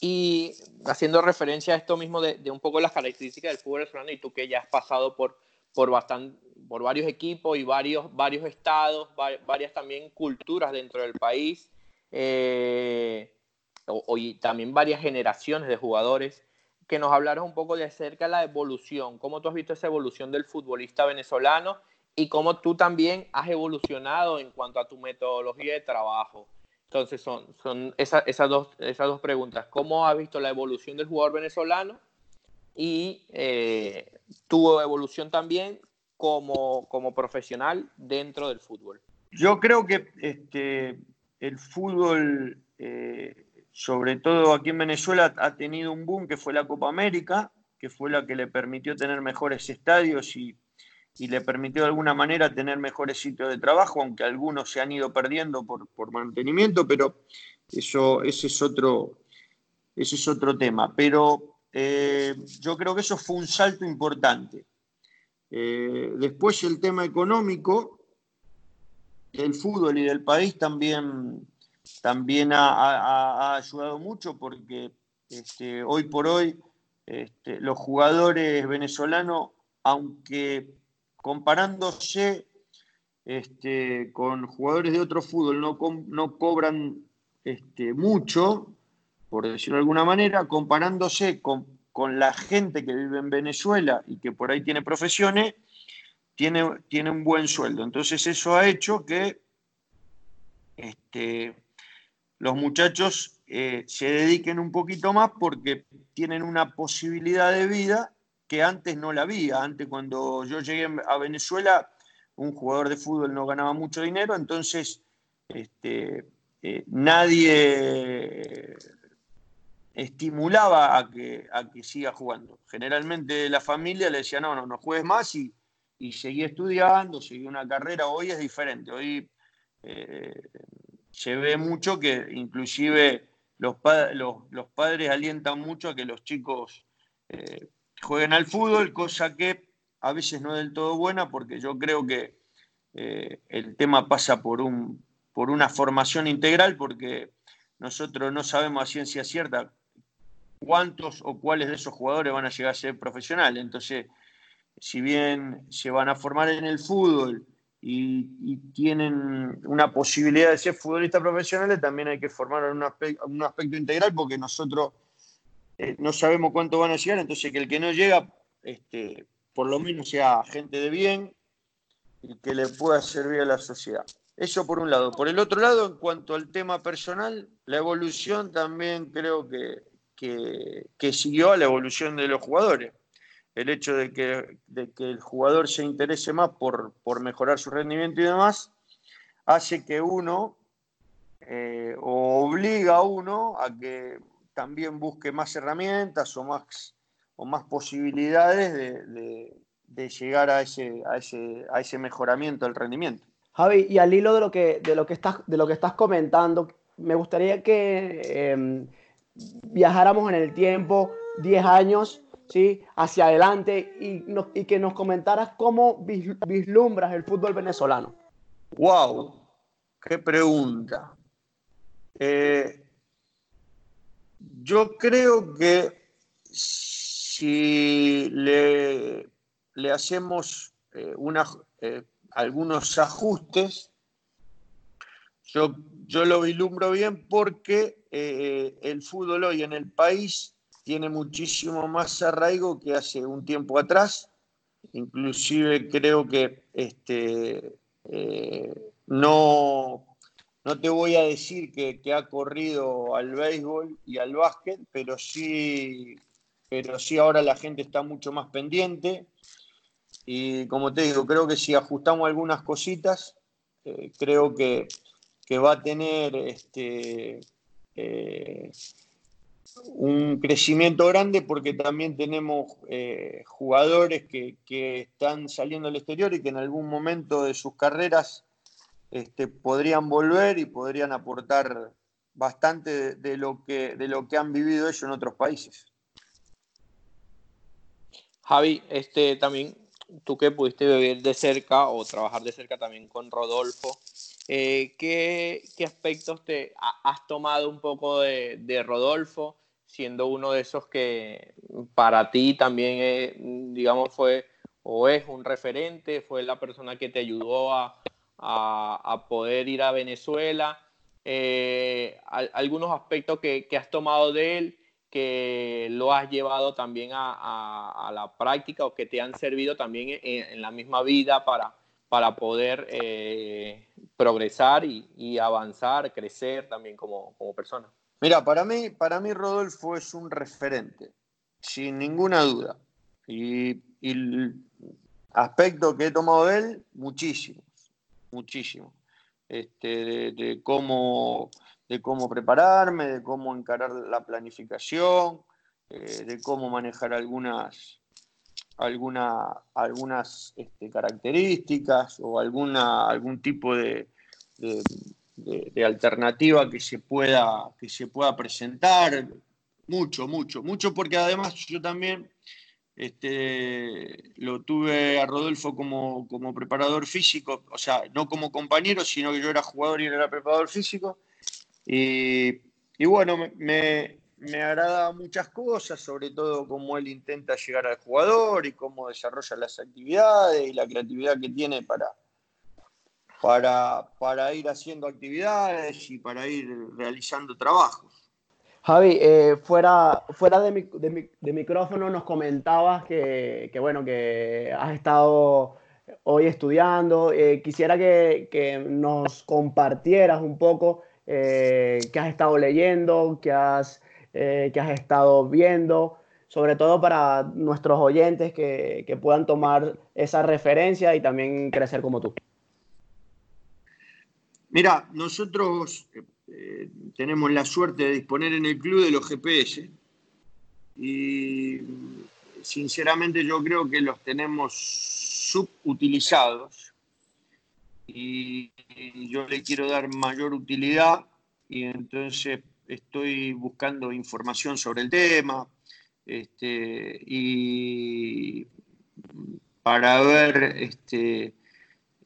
Y 0.00 0.54
haciendo 0.86 1.20
referencia 1.20 1.74
a 1.74 1.76
esto 1.76 1.96
mismo 1.96 2.20
de, 2.20 2.50
un 2.50 2.60
poco 2.60 2.80
las 2.80 2.92
características 2.92 3.52
del 3.52 3.58
fútbol 3.58 3.80
venezolano, 3.80 4.10
y 4.10 4.18
tú 4.18 4.32
que 4.32 4.48
ya 4.48 4.60
has 4.60 4.66
pasado 4.68 5.14
por, 5.14 5.38
por, 5.74 5.90
bastante, 5.90 6.38
por 6.68 6.82
varios 6.82 7.06
equipos 7.06 7.58
y 7.58 7.64
varios, 7.64 8.14
varios 8.14 8.46
estados, 8.46 9.08
varias 9.46 9.74
también 9.74 10.10
culturas 10.10 10.72
dentro 10.72 11.02
del 11.02 11.12
país, 11.12 11.70
eh, 12.10 13.34
y 14.16 14.34
también 14.34 14.72
varias 14.72 15.02
generaciones 15.02 15.68
de 15.68 15.76
jugadores, 15.76 16.42
que 16.90 16.98
nos 16.98 17.12
hablaron 17.12 17.44
un 17.44 17.54
poco 17.54 17.76
de 17.76 17.84
acerca 17.84 18.24
de 18.24 18.32
la 18.32 18.42
evolución, 18.42 19.16
cómo 19.16 19.40
tú 19.40 19.46
has 19.46 19.54
visto 19.54 19.74
esa 19.74 19.86
evolución 19.86 20.32
del 20.32 20.44
futbolista 20.44 21.06
venezolano 21.06 21.76
y 22.16 22.28
cómo 22.28 22.58
tú 22.58 22.74
también 22.74 23.28
has 23.32 23.48
evolucionado 23.48 24.40
en 24.40 24.50
cuanto 24.50 24.80
a 24.80 24.88
tu 24.88 24.98
metodología 24.98 25.74
de 25.74 25.82
trabajo. 25.82 26.48
Entonces 26.86 27.22
son, 27.22 27.54
son 27.62 27.94
esas, 27.96 28.24
dos, 28.48 28.70
esas 28.80 29.06
dos 29.06 29.20
preguntas. 29.20 29.66
¿Cómo 29.70 30.04
has 30.04 30.18
visto 30.18 30.40
la 30.40 30.48
evolución 30.48 30.96
del 30.96 31.06
jugador 31.06 31.34
venezolano? 31.34 32.00
Y 32.74 33.24
eh, 33.28 34.18
tu 34.48 34.80
evolución 34.80 35.30
también 35.30 35.80
como, 36.16 36.88
como, 36.88 37.14
profesional 37.14 37.88
dentro 37.96 38.48
del 38.48 38.58
fútbol. 38.58 39.00
Yo 39.30 39.60
creo 39.60 39.86
que 39.86 40.08
este, 40.20 40.98
el 41.38 41.56
fútbol, 41.56 42.60
eh, 42.78 43.46
sobre 43.72 44.16
todo 44.16 44.52
aquí 44.52 44.70
en 44.70 44.78
Venezuela, 44.78 45.34
ha 45.36 45.56
tenido 45.56 45.92
un 45.92 46.06
boom 46.06 46.26
que 46.26 46.36
fue 46.36 46.52
la 46.52 46.66
Copa 46.66 46.88
América, 46.88 47.52
que 47.78 47.88
fue 47.88 48.10
la 48.10 48.26
que 48.26 48.36
le 48.36 48.46
permitió 48.46 48.96
tener 48.96 49.20
mejores 49.22 49.70
estadios 49.70 50.36
y 50.36 50.56
y 51.18 51.28
le 51.28 51.40
permitió 51.40 51.82
de 51.82 51.88
alguna 51.88 52.14
manera 52.14 52.54
tener 52.54 52.78
mejores 52.78 53.18
sitios 53.18 53.48
de 53.48 53.58
trabajo, 53.58 54.00
aunque 54.00 54.24
algunos 54.24 54.70
se 54.70 54.80
han 54.80 54.92
ido 54.92 55.12
perdiendo 55.12 55.64
por, 55.64 56.12
mantenimiento, 56.12 56.86
pero 56.86 57.24
eso, 57.68 58.22
ese, 58.22 58.46
es 58.46 58.62
otro, 58.62 59.18
ese 59.96 60.14
es 60.14 60.28
otro 60.28 60.56
tema. 60.56 60.94
Pero 60.96 61.58
eh, 61.72 62.34
yo 62.60 62.76
creo 62.76 62.94
que 62.94 63.00
eso 63.02 63.16
fue 63.16 63.36
un 63.36 63.46
salto 63.46 63.84
importante. 63.84 64.66
Eh, 65.50 66.12
después 66.16 66.62
el 66.62 66.80
tema 66.80 67.04
económico 67.04 67.98
del 69.32 69.54
fútbol 69.54 69.98
y 69.98 70.04
del 70.04 70.22
país 70.22 70.58
también, 70.58 71.46
también 72.02 72.52
ha, 72.52 73.56
ayudado 73.56 73.98
mucho 73.98 74.38
porque 74.38 74.90
este, 75.28 75.82
hoy 75.82 76.04
por 76.04 76.26
hoy 76.26 76.58
este, 77.06 77.60
los 77.60 77.78
jugadores 77.78 78.66
venezolanos, 78.66 79.50
aunque 79.82 80.70
comparándose 81.16 82.46
este, 83.24 84.10
con 84.12 84.46
jugadores 84.46 84.92
de 84.92 85.00
otro 85.00 85.22
fútbol, 85.22 85.60
no, 85.60 85.78
no 86.06 86.38
cobran 86.38 87.04
mucho, 87.94 88.74
por 89.28 89.48
decirlo 89.48 89.76
de 89.76 89.80
alguna 89.80 90.04
manera, 90.04 90.46
comparándose 90.46 91.40
con, 91.40 91.78
la 92.12 92.32
gente 92.32 92.82
que 92.82 92.94
vive 92.94 93.18
en 93.18 93.28
Venezuela 93.28 94.02
y 94.06 94.16
que 94.16 94.32
por 94.32 94.50
ahí 94.50 94.62
tiene 94.62 94.80
profesiones, 94.80 95.54
tiene, 96.34 96.78
tiene 96.88 97.10
un 97.10 97.24
buen 97.24 97.46
sueldo. 97.46 97.84
Entonces 97.84 98.26
eso 98.26 98.56
ha 98.56 98.66
hecho 98.66 99.04
que 99.04 99.42
este, 100.78 101.54
los 102.40 102.56
muchachos 102.56 103.38
eh, 103.46 103.84
se 103.86 104.06
dediquen 104.06 104.58
un 104.58 104.72
poquito 104.72 105.12
más 105.12 105.30
porque 105.38 105.84
tienen 106.14 106.42
una 106.42 106.74
posibilidad 106.74 107.52
de 107.52 107.66
vida 107.66 108.12
que 108.48 108.62
antes 108.62 108.96
no 108.96 109.12
la 109.12 109.22
había. 109.22 109.62
Antes 109.62 109.86
cuando 109.86 110.44
yo 110.44 110.60
llegué 110.60 110.88
a 111.06 111.18
Venezuela, 111.18 111.90
un 112.36 112.54
jugador 112.54 112.88
de 112.88 112.96
fútbol 112.96 113.34
no 113.34 113.44
ganaba 113.46 113.74
mucho 113.74 114.00
dinero, 114.00 114.34
entonces 114.34 115.02
este, 115.48 116.24
eh, 116.62 116.82
nadie 116.86 118.76
estimulaba 119.94 120.96
a 120.96 121.10
que, 121.10 121.46
a 121.52 121.68
que 121.70 121.82
siga 121.82 122.12
jugando. 122.12 122.58
Generalmente 122.68 123.50
la 123.50 123.60
familia 123.60 124.08
le 124.08 124.18
decía, 124.18 124.40
no, 124.40 124.54
no, 124.54 124.66
no 124.66 124.78
juegues 124.78 125.04
más 125.04 125.34
y, 125.34 125.52
y 125.98 126.12
seguí 126.12 126.42
estudiando, 126.42 127.20
seguí 127.20 127.46
una 127.46 127.68
carrera. 127.68 128.06
Hoy 128.06 128.30
es 128.30 128.38
diferente, 128.38 128.90
hoy 128.90 129.28
eh, 129.82 130.40
se 131.10 131.36
ve 131.36 131.56
mucho 131.56 131.98
que 131.98 132.26
inclusive 132.30 133.28
los, 133.58 133.76
padres 134.74 135.10
alientan 135.10 135.60
mucho 135.60 135.90
a 135.90 135.94
que 135.94 136.04
los 136.04 136.24
chicos 136.24 136.86
eh, 137.28 137.68
jueguen 138.00 138.32
al 138.32 138.46
fútbol, 138.46 138.92
cosa 138.92 139.36
que 139.36 139.68
a 140.00 140.12
veces 140.12 140.40
no 140.40 140.54
es 140.54 140.62
del 140.62 140.72
todo 140.72 140.96
buena 140.96 141.30
porque 141.30 141.60
yo 141.60 141.78
creo 141.78 142.06
que 142.06 142.38
eh, 142.94 143.40
el 143.48 143.76
tema 143.76 144.08
pasa 144.08 144.42
por, 144.42 144.62
por 145.32 145.50
una 145.50 145.68
formación 145.68 146.26
integral 146.26 146.76
porque 146.76 147.32
nosotros 147.78 148.32
no 148.32 148.42
sabemos 148.42 148.82
a 148.82 148.86
ciencia 148.86 149.24
cierta 149.24 149.72
cuántos 150.58 151.20
o 151.24 151.38
cuáles 151.38 151.68
de 151.68 151.74
esos 151.74 151.92
jugadores 151.92 152.32
van 152.32 152.46
a 152.46 152.50
llegar 152.50 152.72
a 152.72 152.74
ser 152.74 152.98
profesionales. 152.98 153.62
Entonces, 153.62 154.06
si 154.78 155.00
bien 155.00 155.66
se 155.70 155.90
van 155.90 156.08
a 156.08 156.14
formar 156.14 156.50
en 156.50 156.64
el 156.64 156.78
fútbol 156.78 157.46
y, 157.82 158.56
tienen 158.74 159.60
una 159.64 159.92
posibilidad 159.92 160.50
de 160.50 160.58
ser 160.58 160.74
futbolistas 160.74 161.20
profesionales, 161.20 161.80
también 161.80 162.08
hay 162.08 162.20
que 162.20 162.28
formar 162.28 162.64
en 162.64 162.76
un 162.76 163.42
aspecto 163.42 163.76
integral 163.76 164.14
porque 164.14 164.38
nosotros 164.38 164.92
eh, 165.78 165.96
no 165.98 166.12
sabemos 166.12 166.52
cuánto 166.52 166.78
van 166.78 166.90
a 166.90 166.96
llegar, 166.96 167.18
entonces 167.18 167.50
que 167.50 167.58
el 167.58 167.68
que 167.68 167.80
no 167.80 167.90
llega, 167.90 168.30
este, 168.62 169.26
por 169.54 169.66
lo 169.66 169.78
menos 169.78 170.10
sea 170.10 170.42
gente 170.44 170.78
de 170.78 170.90
bien 170.90 171.34
y 172.22 172.36
que 172.36 172.54
le 172.54 172.68
pueda 172.68 173.00
servir 173.00 173.40
a 173.40 173.46
la 173.46 173.58
sociedad. 173.58 174.04
Eso 174.36 174.66
por 174.66 174.78
un 174.78 174.90
lado. 174.90 175.10
Por 175.10 175.28
el 175.28 175.38
otro 175.38 175.60
lado, 175.60 175.86
en 175.86 175.96
cuanto 175.96 176.34
al 176.34 176.50
tema 176.50 176.82
personal, 176.82 177.48
la 177.64 177.78
evolución 177.78 178.52
también 178.52 179.06
creo 179.06 179.48
que, 179.48 179.82
que, 180.98 181.12
siguió 181.12 181.52
a 181.52 181.56
la 181.56 181.64
evolución 181.64 182.16
de 182.16 182.28
los 182.28 182.42
jugadores. 182.42 182.92
El 183.54 183.68
hecho 183.68 183.96
de 183.96 184.12
que, 184.12 184.58
de 184.66 184.90
que 184.92 185.04
el 185.04 185.20
jugador 185.20 185.68
se 185.68 185.82
interese 185.82 186.32
más 186.32 186.50
por, 186.50 186.92
por, 187.02 187.20
mejorar 187.20 187.58
su 187.58 187.70
rendimiento 187.70 188.20
y 188.20 188.24
demás, 188.24 188.70
hace 189.44 189.84
que 189.84 190.00
uno, 190.00 190.56
eh, 191.40 191.96
o 192.00 192.44
obliga 192.46 192.96
a 192.96 193.02
uno 193.02 193.56
a 193.58 193.76
que 193.76 194.18
también 194.54 195.00
busque 195.00 195.32
más 195.32 195.54
herramientas 195.56 196.36
o 196.36 196.44
más, 196.44 196.94
o 197.36 197.44
más 197.44 197.64
posibilidades 197.64 198.72
de, 198.72 200.08
llegar 200.08 200.48
a 200.50 200.62
ese, 200.62 201.02
a, 201.06 201.16
ese, 201.16 201.66
a 201.72 201.80
ese 201.80 201.98
mejoramiento 201.98 202.66
del 202.66 202.74
rendimiento. 202.74 203.24
Javi, 203.52 203.86
y 203.88 203.98
al 203.98 204.14
hilo 204.14 204.32
de 204.34 204.40
lo 204.40 204.50
que, 204.50 204.80
de 204.82 204.94
lo 204.94 205.06
que, 205.06 205.14
estás, 205.14 205.36
de 205.46 205.56
lo 205.56 205.66
que 205.66 205.72
estás 205.72 205.94
comentando, 205.94 206.68
me 206.96 207.14
gustaría 207.14 207.62
que 207.62 208.52
em, 208.52 208.86
viajáramos 209.34 210.28
en 210.28 210.36
el 210.36 210.54
tiempo 210.54 211.12
10 211.38 211.64
años 211.64 212.22
¿sí? 212.50 212.82
hacia 212.96 213.26
adelante 213.26 213.96
y, 214.00 214.64
que 214.64 214.78
nos 214.78 214.92
comentaras 214.92 215.50
cómo 215.56 216.04
vislumbras 216.04 217.14
el 217.14 217.24
fútbol 217.24 217.54
venezolano. 217.54 218.14
¡Wow! 218.76 219.34
¡Qué 220.02 220.18
pregunta! 220.18 221.14
Eh, 222.18 222.84
yo 224.62 224.96
creo 224.96 225.54
que 225.54 226.12
si 226.42 228.28
le, 228.30 229.30
hacemos 229.92 230.74
eh, 230.92 231.14
eh, 231.80 232.02
algunos 232.32 232.98
ajustes, 232.98 233.92
yo, 235.44 235.74
yo, 236.06 236.24
lo 236.24 236.42
vislumbro 236.42 236.90
bien 236.90 237.26
porque 237.28 238.04
el 238.10 239.02
fútbol 239.02 239.44
hoy 239.44 239.62
en 239.62 239.72
el 239.72 239.90
país 239.90 240.54
tiene 240.90 241.08
muchísimo 241.08 241.86
más 241.86 242.20
arraigo 242.20 242.80
que 242.80 242.94
hace 242.94 243.24
un 243.24 243.44
tiempo 243.44 243.78
atrás. 243.78 244.28
Inclusive 244.92 245.88
creo 245.88 246.26
que 246.26 246.64
este, 246.74 247.76
no, 249.06 250.04
no 250.64 250.80
te 250.80 250.88
voy 250.88 251.14
a 251.14 251.22
decir 251.22 251.70
que, 251.70 252.12
ha 252.12 252.26
corrido 252.26 253.14
al 253.14 253.36
béisbol 253.36 254.00
y 254.04 254.18
al 254.18 254.34
básquet, 254.34 254.80
pero 254.90 255.16
sí, 255.16 256.16
pero 256.68 256.98
sí 256.98 257.18
ahora 257.18 257.40
la 257.40 257.54
gente 257.54 257.82
está 257.82 258.02
mucho 258.02 258.32
más 258.32 258.48
pendiente. 258.48 259.26
Y 260.26 260.66
como 260.66 260.92
te 260.92 261.02
digo, 261.02 261.24
creo 261.24 261.46
que 261.46 261.54
si 261.54 261.76
ajustamos 261.76 262.26
algunas 262.26 262.64
cositas, 262.64 263.36
eh, 263.84 264.10
creo 264.18 264.56
que, 264.56 264.88
va 265.56 265.72
a 265.74 265.82
tener 265.84 266.34
este, 266.34 267.38
eh, 267.94 268.72
un 269.86 270.40
crecimiento 270.40 271.06
grande 271.06 271.42
porque 271.42 271.74
también 271.74 272.16
tenemos 272.16 272.72
eh, 272.88 273.42
jugadores 273.46 274.26
que, 274.26 274.56
que, 274.64 275.00
están 275.02 275.48
saliendo 275.48 275.88
al 275.88 275.96
exterior 275.96 276.32
y 276.34 276.42
que 276.42 276.48
en 276.48 276.56
algún 276.56 276.88
momento 276.88 277.44
de 277.44 277.54
sus 277.54 277.76
carreras 277.76 278.44
este, 279.10 279.48
podrían 279.48 280.08
volver 280.08 280.58
y 280.58 280.66
podrían 280.66 281.12
aportar 281.12 281.92
bastante 282.34 283.16
de, 283.16 283.36
lo 283.36 283.64
que, 283.64 283.96
de 283.96 284.08
lo 284.08 284.28
que 284.28 284.36
han 284.36 284.52
vivido 284.52 284.88
ellos 284.88 285.02
en 285.02 285.10
otros 285.10 285.34
países. 285.34 285.86
Javi, 288.42 288.82
este, 288.88 289.36
también 289.36 289.76
tú 290.24 290.36
que 290.36 290.50
pudiste 290.50 290.86
vivir 290.86 291.22
de 291.22 291.34
cerca 291.34 291.88
o 291.88 292.04
trabajar 292.04 292.42
de 292.42 292.52
cerca 292.52 292.78
también 292.78 293.08
con 293.08 293.30
Rodolfo, 293.30 293.98
eh, 294.52 294.96
¿qué, 294.98 295.62
aspectos 295.84 296.44
te 296.44 296.74
has 297.04 297.24
tomado 297.28 297.68
un 297.70 297.78
poco 297.78 298.18
de, 298.18 298.82
Rodolfo, 298.84 299.56
siendo 299.86 300.26
uno 300.26 300.50
de 300.50 300.62
esos 300.62 300.88
que 300.88 301.54
para 301.94 302.32
ti 302.32 302.54
también, 302.54 303.72
digamos, 303.72 304.12
fue 304.12 304.44
o 304.82 305.08
es 305.08 305.22
un 305.28 305.44
referente, 305.44 306.20
fue 306.20 306.42
la 306.42 306.58
persona 306.58 306.96
que 306.96 307.08
te 307.08 307.20
ayudó 307.20 307.72
a, 307.72 308.02
a, 308.38 309.26
poder 309.28 309.68
ir 309.68 309.82
a 309.82 309.92
Venezuela, 309.92 310.80
eh, 311.24 312.18
algunos 312.26 312.90
aspectos 312.90 313.38
que, 313.38 313.68
has 313.78 313.88
tomado 313.88 314.32
de 314.32 314.58
él 314.58 314.78
que 315.10 315.86
lo 315.92 316.12
has 316.12 316.28
llevado 316.28 316.74
también 316.74 317.10
a, 317.12 318.10
la 318.12 318.36
práctica 318.36 318.84
o 318.84 318.94
que 318.94 319.06
te 319.06 319.20
han 319.20 319.32
servido 319.38 319.76
también 319.76 320.18
en, 320.24 320.60
la 320.60 320.72
misma 320.72 321.04
vida 321.04 321.44
para, 321.44 321.72
para 322.10 322.36
poder 322.36 322.86
eh, 322.90 323.88
progresar 324.18 324.84
y, 324.84 325.38
avanzar, 325.38 326.12
crecer 326.12 326.68
también 326.68 326.96
como, 326.96 327.34
persona. 327.56 327.88
Mira, 328.20 328.44
para 328.44 328.66
mí, 328.66 328.90
para 328.90 329.18
mí 329.20 329.32
Rodolfo 329.32 329.96
es 329.96 330.12
un 330.12 330.30
referente, 330.30 331.10
sin 331.60 331.98
ninguna 331.98 332.42
duda. 332.42 332.76
Y, 333.26 333.80
el 334.02 334.54
aspecto 335.32 335.96
que 335.96 336.06
he 336.06 336.10
tomado 336.10 336.46
de 336.46 336.58
él, 336.58 336.84
muchísimo 336.94 337.62
muchísimo. 338.30 338.92
Este, 339.48 340.32
de, 340.32 340.60
cómo, 340.62 341.50
de 341.88 342.00
cómo 342.00 342.28
prepararme, 342.28 343.08
de 343.08 343.22
cómo 343.22 343.54
encarar 343.54 343.90
la 343.90 344.24
planificación, 344.24 345.40
eh, 345.88 346.24
de 346.24 346.40
cómo 346.40 346.70
manejar 346.70 347.12
algunas, 347.12 348.00
alguna, 348.80 349.48
algunas 349.74 350.52
este, 350.56 350.90
características 350.90 352.18
o 352.20 352.40
alguna, 352.40 353.08
algún 353.08 353.40
tipo 353.40 353.76
de, 353.76 354.08
alternativa 355.84 356.68
que 356.68 356.80
se, 356.80 356.98
pueda, 356.98 357.70
que 357.78 357.88
se 357.88 358.06
pueda 358.06 358.34
presentar. 358.36 359.28
Mucho, 359.86 360.28
mucho, 360.28 360.62
mucho, 360.62 360.94
porque 360.94 361.16
además 361.16 361.52
yo 361.66 361.80
también 361.80 362.30
este, 363.00 364.34
lo 364.36 364.60
tuve 364.60 365.18
a 365.18 365.26
Rodolfo 365.26 365.74
como, 365.74 366.54
preparador 366.54 367.06
físico, 367.06 367.64
o 367.72 367.78
sea, 367.78 368.02
no 368.14 368.28
como 368.28 368.52
compañero, 368.52 369.04
sino 369.04 369.32
que 369.32 369.40
yo 369.40 369.50
era 369.50 369.62
jugador 369.62 370.00
y 370.00 370.06
él 370.06 370.12
era 370.12 370.28
preparador 370.30 370.68
físico. 370.68 371.18
Y, 371.86 372.60
bueno, 373.04 373.38
me, 373.56 374.19
me, 374.40 374.62
agrada 374.62 375.12
muchas 375.12 375.48
cosas, 375.48 376.00
sobre 376.00 376.30
todo 376.30 376.66
cómo 376.66 376.98
él 376.98 377.08
intenta 377.08 377.56
llegar 377.56 377.86
al 377.86 377.98
jugador 377.98 378.66
y 378.66 378.72
cómo 378.72 379.08
desarrolla 379.08 379.56
las 379.56 379.78
actividades 379.78 380.68
y 380.68 380.72
la 380.72 380.86
creatividad 380.86 381.40
que 381.40 381.48
tiene 381.48 381.82
para, 381.82 382.06
para, 383.40 384.10
para 384.18 384.52
ir 384.54 384.68
haciendo 384.68 385.06
actividades 385.06 386.10
y 386.10 386.18
para 386.18 386.46
ir 386.46 386.68
realizando 386.96 387.56
trabajos. 387.56 388.30
Javi, 388.82 389.18
eh, 389.20 389.56
fuera, 389.62 390.24
fuera 390.30 390.58
de, 390.60 390.72
micrófono 391.52 392.08
nos 392.08 392.24
comentabas 392.24 393.04
que, 393.04 393.70
bueno, 393.78 394.04
que 394.04 394.74
has 394.76 394.94
estado 394.94 395.76
hoy 396.22 396.46
estudiando. 396.46 397.30
Eh, 397.32 397.60
quisiera 397.62 397.98
que, 397.98 398.82
nos 398.88 399.42
compartieras 399.42 400.40
un 400.40 400.56
poco 400.56 401.02
eh, 401.26 401.98
qué 402.10 402.20
has 402.20 402.28
estado 402.28 402.56
leyendo, 402.56 403.38
qué 403.42 403.52
has, 403.52 404.02
has 404.34 404.90
estado 404.90 405.48
viendo, 405.48 406.18
sobre 406.48 406.76
todo 406.76 407.00
para 407.00 407.44
nuestros 407.54 407.98
oyentes 407.98 408.52
que, 408.52 409.04
que 409.06 409.16
puedan 409.16 409.46
tomar 409.46 409.98
esa 410.14 410.42
referencia 410.42 411.14
y 411.14 411.20
también 411.20 411.70
crecer 411.70 412.00
como 412.00 412.20
tú. 412.20 412.34
Mira, 414.70 415.08
nosotros 415.12 416.06
eh, 416.46 416.88
tenemos 417.16 417.50
la 417.50 417.64
suerte 417.64 418.04
de 418.04 418.12
disponer 418.12 418.52
en 418.52 418.66
el 418.66 418.78
club 418.78 419.04
de 419.04 419.10
los 419.10 419.28
GPS 419.28 419.90
y 420.96 421.80
sinceramente 422.62 423.44
yo 423.44 423.62
creo 423.62 423.88
que 423.88 424.00
los 424.00 424.20
tenemos 424.20 424.74
subutilizados 424.74 426.92
y 428.06 428.70
yo 429.28 429.46
le 429.48 429.62
quiero 429.62 429.88
dar 429.88 430.12
mayor 430.12 430.54
utilidad 430.54 431.24
y 431.68 431.84
entonces 431.84 432.60
estoy 432.94 433.52
buscando 433.52 434.12
información 434.12 434.76
sobre 434.76 435.02
el 435.02 435.10
tema 435.10 435.68
este, 436.26 437.20
y 437.24 438.66
para 439.82 440.20
ver 440.22 440.76
este, 440.76 441.54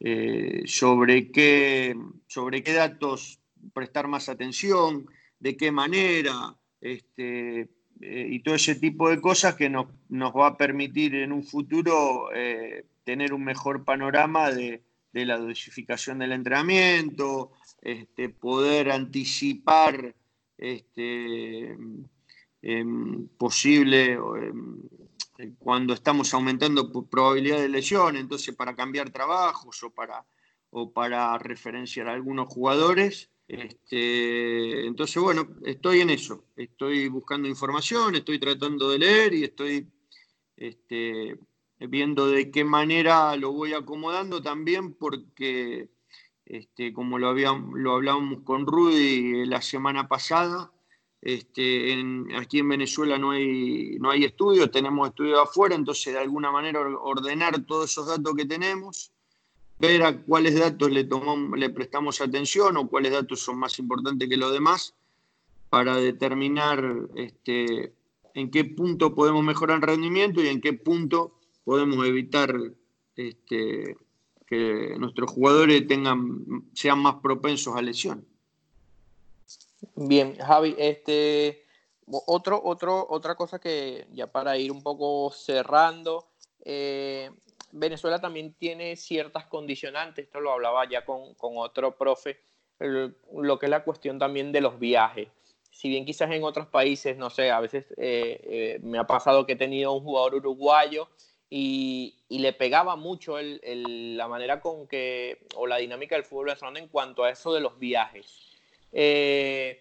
eh, 0.01 0.63
sobre, 0.67 1.31
qué, 1.31 1.95
sobre 2.27 2.63
qué 2.63 2.73
datos 2.73 3.41
prestar 3.73 4.09
más 4.09 4.29
atención, 4.29 5.07
de 5.39 5.57
qué 5.57 5.71
manera, 5.71 6.57
este, 6.81 7.69
eh, 8.01 8.29
y 8.31 8.41
todo 8.41 8.55
ese 8.55 8.75
tipo 8.75 9.11
de 9.11 9.21
cosas 9.21 9.55
que 9.55 9.69
nos, 9.71 9.87
va 10.11 10.49
a 10.49 10.57
permitir 10.57 11.15
en 11.15 11.33
un 11.33 11.45
futuro 11.45 12.31
eh, 12.35 12.87
tener 13.05 13.33
un 13.33 13.45
mejor 13.45 13.85
panorama 13.85 14.51
de, 14.51 14.83
la 15.13 15.39
dosificación 15.39 16.19
del 16.19 16.33
entrenamiento, 16.33 17.53
este, 17.83 18.31
poder 18.31 18.91
anticipar 18.91 20.15
este, 20.59 21.77
em, 22.63 23.29
posible 23.37 24.13
em, 24.13 24.83
cuando 25.59 25.95
estamos 25.95 26.33
aumentando 26.35 26.91
probabilidad 27.09 27.59
de 27.59 27.69
lesión, 27.69 28.17
entonces 28.17 28.55
para 28.55 28.75
cambiar 28.75 29.11
trabajos 29.11 29.83
o 29.83 29.91
para, 29.91 30.25
o 30.71 30.93
para 30.93 31.37
referenciar 31.39 32.09
a 32.09 32.13
algunos 32.13 32.49
jugadores. 32.49 33.31
Este, 33.47 34.87
entonces, 34.87 35.23
bueno, 35.23 35.49
estoy 35.65 36.01
en 36.01 36.11
eso, 36.11 36.47
estoy 36.57 37.09
buscando 37.09 37.47
información, 37.49 38.15
estoy 38.15 38.39
tratando 38.39 38.89
de 38.89 38.99
leer 38.99 39.35
y 39.35 39.45
estoy 39.45 39.87
este, 40.57 41.39
viendo 41.79 42.29
de 42.29 42.51
qué 42.51 42.65
manera 42.65 43.37
lo 43.37 43.53
voy 43.53 43.75
acomodando 43.75 44.41
también 44.41 44.95
porque, 44.95 45.91
este, 46.47 46.93
como 46.93 47.19
lo, 47.19 47.35
lo 47.35 47.93
hablábamos 47.93 48.41
con 48.43 48.67
Rudy 48.67 49.47
la 49.47 49.63
semana 49.63 50.09
pasada, 50.09 50.71
este, 51.21 51.97
aquí 52.37 52.59
en 52.59 52.69
Venezuela 52.69 53.19
no 53.19 53.31
hay, 53.31 53.97
no 53.99 54.11
hay 54.11 54.25
estudios, 54.25 54.71
tenemos 54.71 55.09
estudios 55.09 55.41
afuera, 55.41 55.75
entonces 55.75 56.13
de 56.13 56.21
alguna 56.21 56.51
manera 56.51 56.81
ordenar 56.81 57.65
todos 57.65 57.91
esos 57.91 58.07
datos 58.07 58.35
que 58.35 58.45
tenemos 58.45 59.11
ver 59.79 60.03
a 60.03 60.17
cuáles 60.23 60.59
datos 60.59 60.91
le, 60.91 61.05
tomamos, 61.05 61.59
le 61.59 61.71
prestamos 61.71 62.21
atención 62.21 62.77
o 62.77 62.89
cuáles 62.89 63.13
datos 63.13 63.41
son 63.41 63.59
más 63.59 63.79
importantes 63.79 64.29
que 64.29 64.37
los 64.37 64.53
demás 64.53 64.95
para 65.69 65.97
determinar 65.97 67.09
este, 67.17 67.93
en 68.35 68.51
qué 68.51 68.65
punto 68.65 69.15
podemos 69.15 69.43
mejorar 69.43 69.77
el 69.77 69.83
rendimiento 69.83 70.43
y 70.43 70.49
en 70.49 70.61
qué 70.61 70.73
punto 70.73 71.39
podemos 71.65 72.07
evitar 72.07 72.55
nuestros 74.99 75.31
jugadores 75.31 75.87
tengan, 75.87 76.45
sean 76.75 76.99
más 76.99 77.17
propensos 77.17 77.77
a 77.77 77.83
lesión. 77.83 78.27
Bien, 79.95 80.37
Javi, 80.37 80.75
este, 80.79 81.65
otro, 82.07 82.61
otro, 82.65 83.07
otra 83.09 83.35
cosa 83.35 83.59
que 83.59 84.07
ya 84.13 84.27
para 84.27 84.57
ir 84.57 84.73
un 84.73 84.83
poco 84.83 85.31
cerrando, 85.31 86.29
eh, 86.65 87.31
Venezuela 87.73 88.21
también 88.21 88.55
tiene 88.55 88.97
ciertas 88.97 89.47
condicionantes, 89.47 90.27
esto 90.27 90.41
lo 90.41 90.53
hablaba 90.53 90.89
ya 90.89 91.05
con, 91.05 91.35
otro 91.39 91.97
profe, 91.97 92.39
lo 92.79 93.59
que 93.59 93.67
es 93.67 93.71
la 93.71 93.85
cuestión 93.85 94.19
también 94.19 94.53
de 94.53 94.61
los 94.61 94.79
viajes. 94.79 95.29
Si 95.71 95.89
bien 95.89 96.05
quizás 96.05 96.31
en 96.31 96.45
otros 96.45 96.69
países, 96.69 97.17
no 97.17 97.31
sé, 97.31 97.51
a 97.51 97.59
veces 97.59 97.87
eh, 97.97 98.41
eh, 98.45 98.81
me 98.83 98.99
ha 98.99 99.07
pasado 99.07 99.45
que 99.45 99.55
he 99.55 99.57
tenido 99.57 99.93
un 99.93 100.05
jugador 100.05 100.37
uruguayo 100.37 101.09
y, 101.57 102.17
le 102.31 102.53
pegaba 102.53 102.97
mucho 102.97 103.37
la 103.41 104.27
manera 104.27 104.61
con 104.61 104.89
que, 104.89 105.47
o 105.55 105.69
la 105.69 105.77
dinámica 105.77 106.17
del 106.17 106.25
fútbol 106.25 106.47
venezolano 106.47 106.79
en 106.79 106.89
cuanto 106.89 107.23
a 107.23 107.31
eso 107.31 107.55
de 107.55 107.61
los 107.61 107.79
viajes. 107.79 108.27
Eh, 108.91 109.81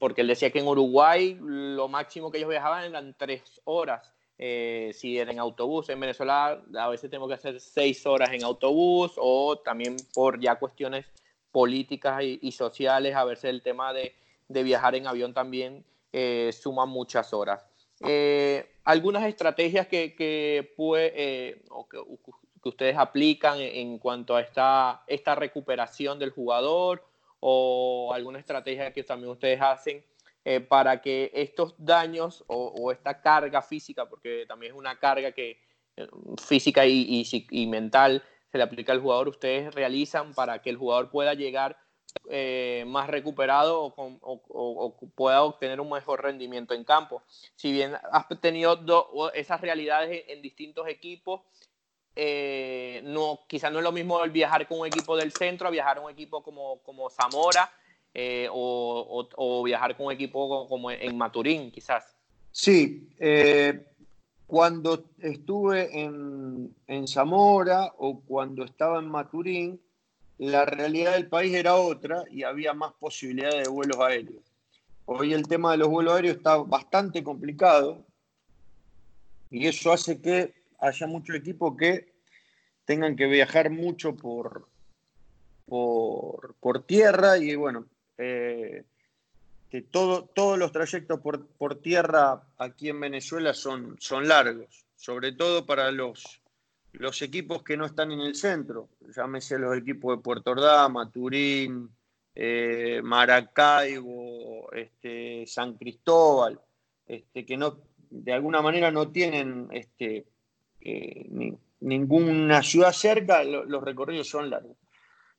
porque 0.00 0.22
él 0.22 0.26
decía 0.26 0.50
que 0.50 0.58
en 0.58 0.66
Uruguay 0.66 1.38
lo 1.40 1.86
máximo 1.86 2.32
que 2.32 2.38
ellos 2.38 2.50
viajaban 2.50 2.82
eran 2.82 3.14
tres 3.16 3.60
horas. 3.62 4.12
Eh, 4.38 4.90
si 4.92 5.16
era 5.16 5.30
en 5.30 5.38
autobús, 5.38 5.88
en 5.88 6.00
Venezuela 6.00 6.60
a 6.76 6.88
veces 6.88 7.08
tengo 7.08 7.28
que 7.28 7.34
hacer 7.34 7.60
seis 7.60 8.04
horas 8.06 8.30
en 8.32 8.42
autobús 8.42 9.12
o 9.16 9.56
también 9.58 9.96
por 10.14 10.40
ya 10.40 10.56
cuestiones 10.56 11.06
políticas 11.52 12.24
y, 12.24 12.50
sociales, 12.50 13.14
a 13.14 13.22
veces 13.22 13.44
el 13.44 13.62
tema 13.62 13.92
de, 13.92 14.16
viajar 14.48 14.96
en 14.96 15.06
avión 15.06 15.32
también 15.32 15.84
eh, 16.12 16.50
suma 16.52 16.86
muchas 16.86 17.32
horas. 17.32 17.64
Eh, 18.00 18.73
algunas 18.84 19.24
estrategias 19.24 19.86
que, 19.86 20.14
que, 20.14 20.74
eh, 20.96 21.62
que, 21.90 22.68
ustedes 22.68 22.96
aplican 22.96 23.58
en, 23.60 23.98
cuanto 23.98 24.36
a 24.36 24.40
esta, 24.40 25.02
esta 25.06 25.34
recuperación 25.34 26.18
del 26.18 26.30
jugador 26.30 27.04
o 27.40 28.12
alguna 28.14 28.38
estrategia 28.38 28.92
que 28.92 29.02
también 29.02 29.32
ustedes 29.32 29.60
hacen 29.60 30.04
eh, 30.44 30.60
para 30.60 31.00
que 31.00 31.30
estos 31.34 31.74
daños 31.78 32.44
o, 32.46 32.90
esta 32.92 33.20
carga 33.20 33.60
física, 33.62 34.06
porque 34.06 34.44
también 34.46 34.72
es 34.72 34.78
una 34.78 34.98
carga 34.98 35.32
que 35.32 35.58
física 36.38 36.86
y, 36.86 37.24
y 37.50 37.66
mental 37.66 38.22
se 38.50 38.58
le 38.58 38.64
aplica 38.64 38.92
al 38.92 39.00
jugador, 39.00 39.28
ustedes 39.28 39.74
realizan 39.74 40.32
para 40.32 40.60
que 40.62 40.70
el 40.70 40.76
jugador 40.76 41.10
pueda 41.10 41.34
llegar 41.34 41.76
eh, 42.30 42.84
más 42.86 43.08
recuperado 43.08 43.92
o, 43.96 44.96
pueda 45.14 45.42
obtener 45.42 45.78
un 45.80 45.90
mejor 45.90 46.22
rendimiento 46.22 46.72
en 46.72 46.82
campo. 46.82 47.22
Si 47.54 47.70
bien 47.70 47.94
has 48.10 48.26
tenido 48.40 48.80
esas 49.34 49.60
realidades 49.60 50.24
en, 50.28 50.40
distintos 50.40 50.88
equipos, 50.88 51.42
eh, 52.16 53.02
no, 53.04 53.40
quizás 53.46 53.70
no 53.72 53.78
es 53.78 53.84
lo 53.84 53.92
mismo 53.92 54.24
el 54.24 54.30
viajar 54.30 54.66
con 54.66 54.80
un 54.80 54.86
equipo 54.86 55.16
del 55.16 55.32
centro 55.32 55.68
a 55.68 55.70
viajar 55.70 55.98
a 55.98 56.00
un 56.00 56.10
equipo 56.10 56.42
como, 56.42 56.78
como 56.82 57.10
Zamora 57.10 57.70
eh, 58.14 58.48
o, 58.50 59.62
viajar 59.62 59.94
con 59.94 60.06
un 60.06 60.12
equipo 60.12 60.66
como 60.66 60.90
en 60.90 61.18
Maturín, 61.18 61.70
quizás. 61.70 62.16
Sí, 62.50 63.08
cuando 64.46 65.04
estuve 65.18 66.00
en, 66.00 66.74
en 66.86 67.06
Zamora 67.06 67.92
o 67.98 68.20
cuando 68.20 68.64
estaba 68.64 68.98
en 68.98 69.10
Maturín, 69.10 69.80
la 70.38 70.64
realidad 70.64 71.12
del 71.12 71.28
país 71.28 71.54
era 71.54 71.76
otra 71.76 72.24
y 72.30 72.42
había 72.42 72.74
más 72.74 72.92
posibilidades 72.94 73.64
de 73.64 73.68
vuelos 73.68 73.98
aéreos. 74.00 74.42
Hoy 75.06 75.32
el 75.32 75.46
tema 75.46 75.72
de 75.72 75.78
los 75.78 75.88
vuelos 75.88 76.14
aéreos 76.14 76.36
está 76.36 76.56
bastante 76.56 77.22
complicado 77.22 78.04
y 79.50 79.66
eso 79.66 79.92
hace 79.92 80.20
que 80.20 80.54
haya 80.80 81.06
muchos 81.06 81.36
equipos 81.36 81.76
que 81.76 82.14
tengan 82.84 83.16
que 83.16 83.26
viajar 83.26 83.70
mucho 83.70 84.16
por, 84.16 84.68
por, 85.66 86.82
tierra 86.86 87.38
y 87.38 87.54
bueno, 87.54 87.86
eh, 88.18 88.84
todo, 89.90 90.24
todos 90.24 90.58
los 90.58 90.72
trayectos 90.72 91.20
por, 91.20 91.46
por, 91.46 91.80
tierra 91.80 92.42
aquí 92.58 92.88
en 92.88 93.00
Venezuela 93.00 93.54
son, 93.54 93.96
son 94.00 94.28
largos, 94.28 94.84
sobre 94.96 95.32
todo 95.32 95.64
para 95.66 95.90
los 95.90 96.42
los 96.94 97.22
equipos 97.22 97.62
que 97.62 97.76
no 97.76 97.86
están 97.86 98.12
en 98.12 98.20
el 98.20 98.34
centro, 98.34 98.88
llámese 99.14 99.58
los 99.58 99.76
equipos 99.76 100.16
de 100.16 100.22
Puerto 100.22 100.52
Ordaz, 100.52 100.90
Turín, 101.12 101.90
eh, 102.34 103.00
Maracaibo, 103.02 104.72
este, 104.72 105.44
San 105.46 105.74
Cristóbal, 105.76 106.60
este, 107.06 107.44
que 107.44 107.58
de 108.10 108.32
alguna 108.32 108.62
manera 108.62 108.90
no 108.90 109.10
tienen 109.10 109.68
este, 109.72 110.26
eh, 110.80 111.56
ninguna 111.80 112.62
ciudad 112.62 112.92
cerca, 112.92 113.42
los 113.42 113.82
recorridos 113.82 114.28
son 114.28 114.50
largos. 114.50 114.76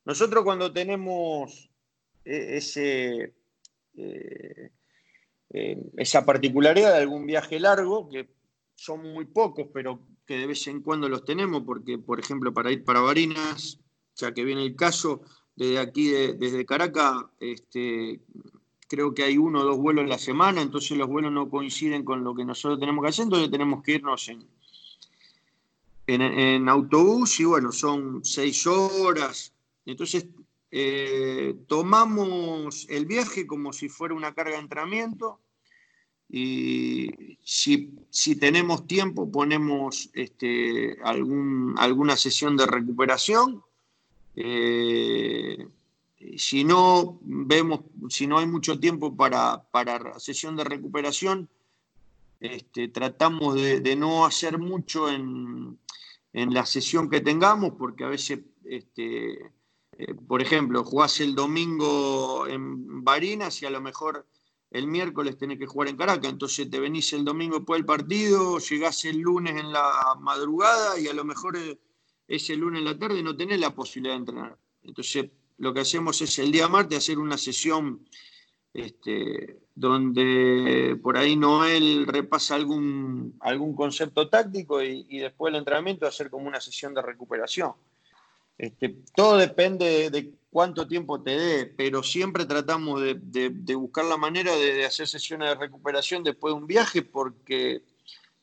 Nosotros 0.04 0.44
cuando 0.44 0.72
tenemos 0.72 1.70
eh, 2.26 2.58
ese, 2.58 3.34
esa 5.98 6.26
particularidad 6.26 6.92
de 6.94 7.00
algún 7.00 7.26
viaje 7.26 7.60
largo, 7.60 8.10
que 8.10 8.35
son 8.76 9.14
muy 9.14 9.26
pocos, 9.26 9.68
pero 9.74 10.00
que 10.26 10.38
de 10.38 10.48
vez 10.48 10.68
en 10.68 10.82
cuando 10.82 11.10
los 11.10 11.24
tenemos, 11.26 11.64
porque, 11.66 11.98
por 11.98 12.20
ejemplo, 12.20 12.54
para 12.54 12.72
ir 12.72 12.84
para 12.84 13.00
Barinas, 13.00 13.80
ya 14.16 14.34
que 14.34 14.44
viene 14.44 14.64
el 14.64 14.76
caso, 14.76 15.22
desde 15.56 15.80
aquí, 15.80 16.10
desde 16.10 16.66
Caracas, 16.66 17.26
este, 17.40 18.20
creo 18.88 19.14
que 19.14 19.24
hay 19.24 19.38
uno 19.38 19.62
o 19.62 19.64
dos 19.64 19.78
vuelos 19.78 20.04
en 20.04 20.10
la 20.10 20.18
semana, 20.18 20.62
entonces 20.62 20.98
los 20.98 21.08
vuelos 21.08 21.32
no 21.32 21.50
coinciden 21.50 22.04
con 22.04 22.24
lo 22.24 22.36
que 22.36 22.46
nosotros 22.46 22.80
tenemos 22.80 23.04
que 23.04 23.10
hacer, 23.10 23.24
entonces 23.24 23.50
tenemos 23.50 23.84
que 23.84 23.94
irnos 23.94 24.30
en, 24.30 24.48
en, 26.08 26.70
autobús 26.70 27.40
y 27.40 27.46
bueno, 27.46 27.72
son 27.72 28.24
seis 28.24 28.68
horas. 28.68 29.54
Entonces 29.86 30.28
eh, 30.72 31.56
tomamos 31.68 32.88
el 32.90 33.06
viaje 33.06 33.48
como 33.48 33.74
si 33.74 33.90
fuera 33.90 34.14
una 34.14 34.34
carga 34.34 34.54
de 34.54 34.62
entrenamiento 34.62 35.40
y 36.30 37.38
si, 37.44 38.36
tenemos 38.40 38.88
tiempo 38.88 39.32
ponemos 39.32 40.10
este, 40.14 40.98
algún, 41.04 41.76
alguna 41.78 42.18
sesión 42.18 42.58
de 42.58 42.66
recuperación. 42.66 43.64
Eh, 44.36 45.68
si 46.38 46.64
no 46.64 47.20
vemos, 47.22 47.82
si 48.10 48.28
no 48.28 48.40
hay 48.40 48.48
mucho 48.48 48.80
tiempo 48.80 49.16
para, 49.16 49.64
para 49.72 50.20
sesión 50.20 50.56
de 50.56 50.64
recuperación, 50.64 51.50
este, 52.40 52.88
tratamos 52.90 53.56
de, 53.56 53.96
no 53.96 54.26
hacer 54.26 54.58
mucho 54.58 55.10
en, 55.10 55.80
la 56.34 56.66
sesión 56.66 57.10
que 57.10 57.22
tengamos, 57.22 57.74
porque 57.78 58.04
a 58.04 58.10
veces, 58.10 58.40
este, 58.66 59.52
eh, 59.98 60.14
por 60.28 60.42
ejemplo, 60.42 60.84
jugás 60.84 61.22
el 61.22 61.34
domingo 61.34 62.46
en 62.48 63.06
Barinas 63.06 63.62
y 63.62 63.66
a 63.66 63.70
lo 63.70 63.80
mejor 63.80 64.26
el 64.76 64.88
miércoles 64.88 65.38
tenés 65.38 65.58
que 65.58 65.68
jugar 65.68 65.88
en 65.88 65.96
Caracas, 65.96 66.30
entonces 66.30 66.70
te 66.70 66.82
venís 66.82 67.14
el 67.14 67.24
domingo 67.24 67.60
después 67.60 67.80
del 67.80 67.86
partido, 67.86 68.60
llegás 68.60 69.06
el 69.06 69.20
lunes 69.20 69.56
en 69.56 69.72
la 69.72 70.18
madrugada 70.20 71.00
y 71.00 71.08
a 71.08 71.14
lo 71.14 71.24
mejor 71.24 71.56
eh, 71.56 71.80
ese 72.28 72.58
lunes 72.58 72.80
en 72.80 72.86
la 72.86 73.00
tarde 73.00 73.24
no 73.24 73.38
tenés 73.38 73.58
la 73.62 73.74
posibilidad 73.74 74.16
de 74.16 74.20
entrenar. 74.20 74.58
Entonces 74.84 75.28
lo 75.60 75.74
que 75.74 75.80
hacemos 75.80 76.22
es 76.22 76.38
el 76.40 76.52
día 76.52 76.68
martes 76.68 76.98
hacer 76.98 77.20
una 77.20 77.38
sesión 77.38 78.06
este, 78.74 79.62
donde 79.74 81.00
por 81.02 81.16
ahí 81.16 81.38
Noel 81.38 82.06
repasa 82.06 82.56
algún, 82.56 83.38
algún 83.40 83.74
concepto 83.78 84.28
táctico 84.28 84.84
y, 84.84 85.06
y 85.08 85.20
después 85.20 85.54
del 85.54 85.60
entrenamiento 85.60 86.06
hacer 86.06 86.30
como 86.30 86.50
una 86.50 86.60
sesión 86.60 86.94
de 86.94 87.02
recuperación. 87.02 87.72
Este, 88.58 88.96
todo 89.16 89.38
depende 89.38 90.10
de, 90.10 90.34
cuánto 90.50 90.88
tiempo 90.88 91.22
te 91.22 91.32
dé, 91.38 91.66
pero 91.66 92.02
siempre 92.02 92.46
tratamos 92.46 93.02
de, 93.02 93.76
buscar 93.76 94.06
la 94.06 94.16
manera 94.16 94.56
de, 94.56 94.86
hacer 94.86 95.08
sesiones 95.08 95.50
de 95.50 95.56
recuperación 95.56 96.24
después 96.24 96.54
de 96.54 96.62
un 96.62 96.68
viaje 96.68 97.02
porque 97.02 97.84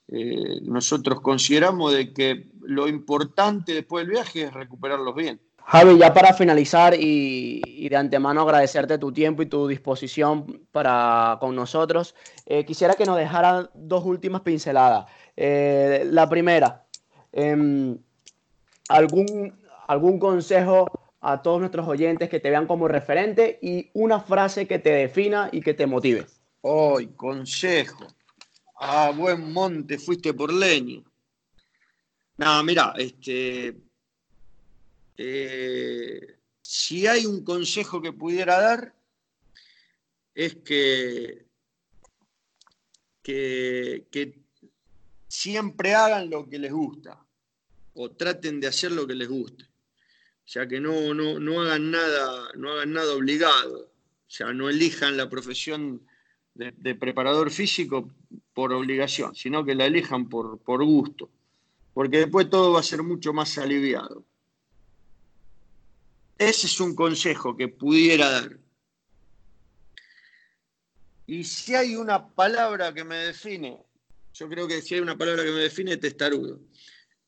eh, 0.08 0.60
nosotros 0.62 1.22
consideramos 1.22 1.94
de 1.94 2.12
que 2.12 2.50
lo 2.60 2.86
importante 2.86 3.72
después 3.72 4.04
del 4.04 4.12
viaje 4.12 4.42
es 4.42 4.52
recuperarlos 4.52 5.14
bien. 5.14 5.40
Javi, 5.64 5.96
ya 5.96 6.12
para 6.12 6.34
finalizar 6.34 6.94
y, 6.98 7.88
de 7.88 7.96
antemano 7.96 8.42
agradecerte 8.42 8.98
tu 8.98 9.12
tiempo 9.12 9.42
y 9.42 9.46
tu 9.46 9.66
disposición 9.66 10.66
para 10.70 11.38
con 11.40 11.54
nosotros, 11.54 12.14
eh, 12.46 12.64
quisiera 12.64 12.94
que 12.94 13.06
nos 13.06 13.16
dejaran 13.16 13.70
dos 13.74 14.04
últimas 14.04 14.42
pinceladas. 14.42 15.06
Eh, 15.36 16.06
la 16.10 16.28
primera, 16.28 16.84
em, 17.32 17.96
algún 18.88 19.61
algún 19.92 20.18
consejo 20.18 20.86
a 21.20 21.40
todos 21.42 21.60
nuestros 21.60 21.86
oyentes 21.86 22.28
que 22.28 22.40
te 22.40 22.50
vean 22.50 22.66
como 22.66 22.88
referente 22.88 23.58
y 23.62 23.90
una 23.94 24.20
frase 24.20 24.66
que 24.66 24.78
te 24.78 24.90
defina 24.90 25.48
y 25.52 25.60
que 25.60 25.74
te 25.74 25.86
motive. 25.86 26.26
Hoy, 26.62 27.08
consejo. 27.14 28.06
A 28.76 29.10
buen 29.12 29.52
monte 29.52 29.98
fuiste 29.98 30.34
por 30.34 30.52
leña. 30.52 31.02
No, 32.38 32.64
mira, 32.64 32.94
este, 32.96 33.76
eh, 35.16 36.38
si 36.60 37.06
hay 37.06 37.26
un 37.26 37.44
consejo 37.44 38.02
que 38.02 38.12
pudiera 38.12 38.60
dar, 38.60 38.94
es 40.34 40.56
que, 40.56 41.46
que, 43.22 44.08
que 44.10 44.42
siempre 45.28 45.94
hagan 45.94 46.30
lo 46.30 46.48
que 46.48 46.58
les 46.58 46.72
gusta 46.72 47.24
o 47.94 48.10
traten 48.10 48.58
de 48.60 48.66
hacer 48.66 48.90
lo 48.90 49.06
que 49.06 49.14
les 49.14 49.28
guste 49.28 49.71
sea 50.44 50.66
que 50.66 50.80
no, 50.80 51.14
no, 51.14 51.60
hagan 51.60 51.90
nada, 51.90 52.50
no 52.56 52.72
hagan 52.72 52.92
nada 52.92 53.14
obligado, 53.14 53.80
o 53.82 54.30
sea, 54.30 54.52
no 54.52 54.68
elijan 54.68 55.16
la 55.16 55.28
profesión 55.28 56.02
de, 56.54 56.94
preparador 56.94 57.50
físico 57.50 58.10
por 58.52 58.72
obligación, 58.72 59.34
sino 59.34 59.64
que 59.64 59.74
la 59.74 59.86
elijan 59.86 60.28
por, 60.28 60.58
por 60.58 60.84
gusto, 60.84 61.30
porque 61.94 62.18
después 62.18 62.50
todo 62.50 62.72
va 62.72 62.80
a 62.80 62.84
ser 62.84 63.02
mucho 63.02 63.32
más 63.32 63.56
aliviado. 63.58 64.24
Ese 66.38 66.66
es 66.66 66.80
un 66.80 66.94
consejo 66.94 67.56
que 67.56 67.68
pudiera 67.68 68.28
dar. 68.30 68.58
Y 71.26 71.44
si 71.44 71.74
hay 71.74 71.94
una 71.94 72.28
palabra 72.28 72.92
que 72.92 73.04
me 73.04 73.16
define, 73.16 73.78
yo 74.34 74.48
creo 74.48 74.66
que 74.66 74.82
si 74.82 74.94
hay 74.94 75.00
una 75.00 75.16
palabra 75.16 75.44
que 75.44 75.52
me 75.52 75.60
define, 75.60 75.96
testarudo 75.96 76.58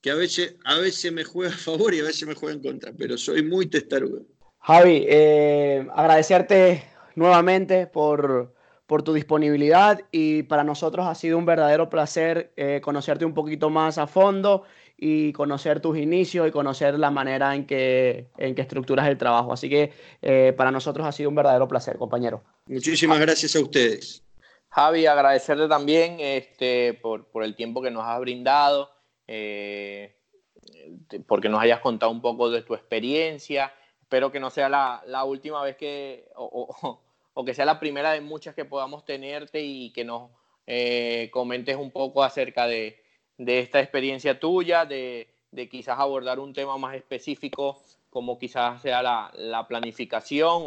que 0.04 0.10
a 0.10 0.16
veces, 0.16 0.56
a 0.66 0.76
veces 0.80 1.10
me 1.14 1.24
juega 1.24 1.54
a 1.54 1.56
favor 1.56 1.94
y 1.94 2.00
a 2.00 2.02
veces 2.02 2.28
me 2.28 2.34
juega 2.34 2.54
en 2.54 2.62
contra, 2.62 2.92
pero 2.92 3.16
soy 3.16 3.42
muy 3.42 3.64
testarudo. 3.64 4.20
Javi, 4.60 5.06
eh, 5.08 5.88
agradecerte 5.94 6.84
nuevamente 7.14 7.86
por, 7.86 8.52
tu 9.02 9.14
disponibilidad 9.14 10.02
y 10.12 10.42
para 10.42 10.62
nosotros 10.62 11.06
ha 11.06 11.14
sido 11.14 11.38
un 11.38 11.46
verdadero 11.46 11.88
placer 11.88 12.52
eh, 12.56 12.82
conocerte 12.82 13.24
un 13.24 13.32
poquito 13.32 13.70
más 13.70 13.96
a 13.96 14.06
fondo 14.06 14.64
y 14.98 15.32
conocer 15.32 15.80
tus 15.80 15.96
inicios 15.96 16.46
y 16.46 16.50
conocer 16.50 16.98
la 16.98 17.10
manera 17.10 17.54
en 17.54 17.66
que, 17.66 18.28
en 18.36 18.54
que 18.54 18.60
estructuras 18.60 19.08
el 19.08 19.16
trabajo. 19.16 19.54
Así 19.54 19.70
que 19.70 19.94
eh, 20.20 20.52
para 20.54 20.70
nosotros 20.70 21.06
ha 21.06 21.12
sido 21.12 21.30
un 21.30 21.34
verdadero 21.34 21.66
placer, 21.66 21.96
compañero. 21.96 22.44
Muchísimas 22.66 23.18
gracias 23.20 23.56
a 23.56 23.60
ustedes. 23.60 24.22
Javi, 24.74 25.06
agradecerte 25.06 25.68
también 25.68 26.16
este, 26.18 26.94
por, 26.94 27.26
el 27.44 27.54
tiempo 27.54 27.80
que 27.80 27.92
nos 27.92 28.04
has 28.04 28.18
brindado, 28.18 28.90
eh, 29.26 30.16
porque 31.26 31.48
nos 31.48 31.60
hayas 31.62 31.80
contado 31.80 32.12
un 32.12 32.20
poco 32.20 32.50
de 32.50 32.62
tu 32.62 32.74
experiencia. 32.74 33.72
Espero 34.00 34.30
que 34.30 34.40
no 34.40 34.50
sea 34.50 34.68
la, 34.68 35.24
última 35.24 35.62
vez 35.62 35.76
que, 35.76 36.30
o, 36.36 36.98
que 37.44 37.54
sea 37.54 37.64
la 37.64 37.80
primera 37.80 38.12
de 38.12 38.20
muchas 38.20 38.54
que 38.54 38.64
podamos 38.64 39.04
tenerte 39.04 39.62
y 39.62 39.92
que 39.92 40.04
nos 40.04 40.30
eh, 40.66 41.30
comentes 41.32 41.76
un 41.76 41.90
poco 41.90 42.22
acerca 42.22 42.66
de, 42.66 43.04
de 43.38 43.60
esta 43.60 43.80
experiencia 43.80 44.38
tuya, 44.38 44.84
de, 44.84 45.28
quizás 45.70 45.98
abordar 45.98 46.38
un 46.38 46.52
tema 46.52 46.76
más 46.78 46.94
específico 46.94 47.82
como 48.10 48.38
quizás 48.38 48.80
sea 48.82 49.02
la, 49.02 49.66
planificación 49.68 50.62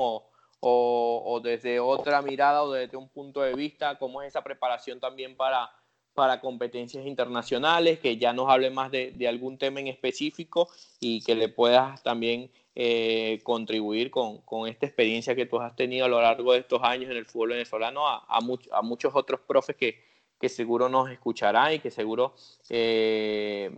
o, 0.59 1.41
desde 1.43 1.79
otra 1.79 2.21
mirada 2.21 2.63
o 2.63 2.71
desde 2.71 2.97
un 2.97 3.07
punto 3.07 3.41
de 3.41 3.53
vista, 3.53 3.97
cómo 3.97 4.21
es 4.21 4.29
esa 4.29 4.43
preparación 4.43 4.99
también 4.99 5.37
para, 5.37 5.71
para 6.17 6.41
competencias 6.41 7.05
internacionales, 7.05 7.99
que 7.99 8.17
ya 8.17 8.33
nos 8.33 8.49
hable 8.49 8.71
más 8.71 8.89
de, 8.89 9.27
algún 9.29 9.59
tema 9.59 9.81
en 9.81 9.87
específico 9.87 10.67
y 10.99 11.21
que 11.21 11.35
le 11.35 11.47
puedas 11.47 12.01
también 12.01 12.49
eh, 12.73 13.39
contribuir 13.43 14.09
con, 14.09 14.41
esta 14.67 14.87
experiencia 14.87 15.35
que 15.35 15.45
tú 15.45 15.59
has 15.59 15.75
tenido 15.75 16.05
a 16.05 16.09
lo 16.09 16.19
largo 16.19 16.53
de 16.53 16.59
estos 16.59 16.81
años 16.81 17.11
en 17.11 17.17
el 17.17 17.27
fútbol 17.27 17.49
venezolano 17.49 18.07
a, 18.07 18.25
a 18.27 18.81
muchos 18.81 19.13
otros 19.13 19.41
profes 19.41 19.75
que, 19.75 20.03
que 20.41 20.49
seguro 20.49 20.89
nos 20.89 21.11
escucharán 21.11 21.73
y 21.73 21.79
que 21.79 21.91
seguro 21.91 22.33
eh, 22.69 23.69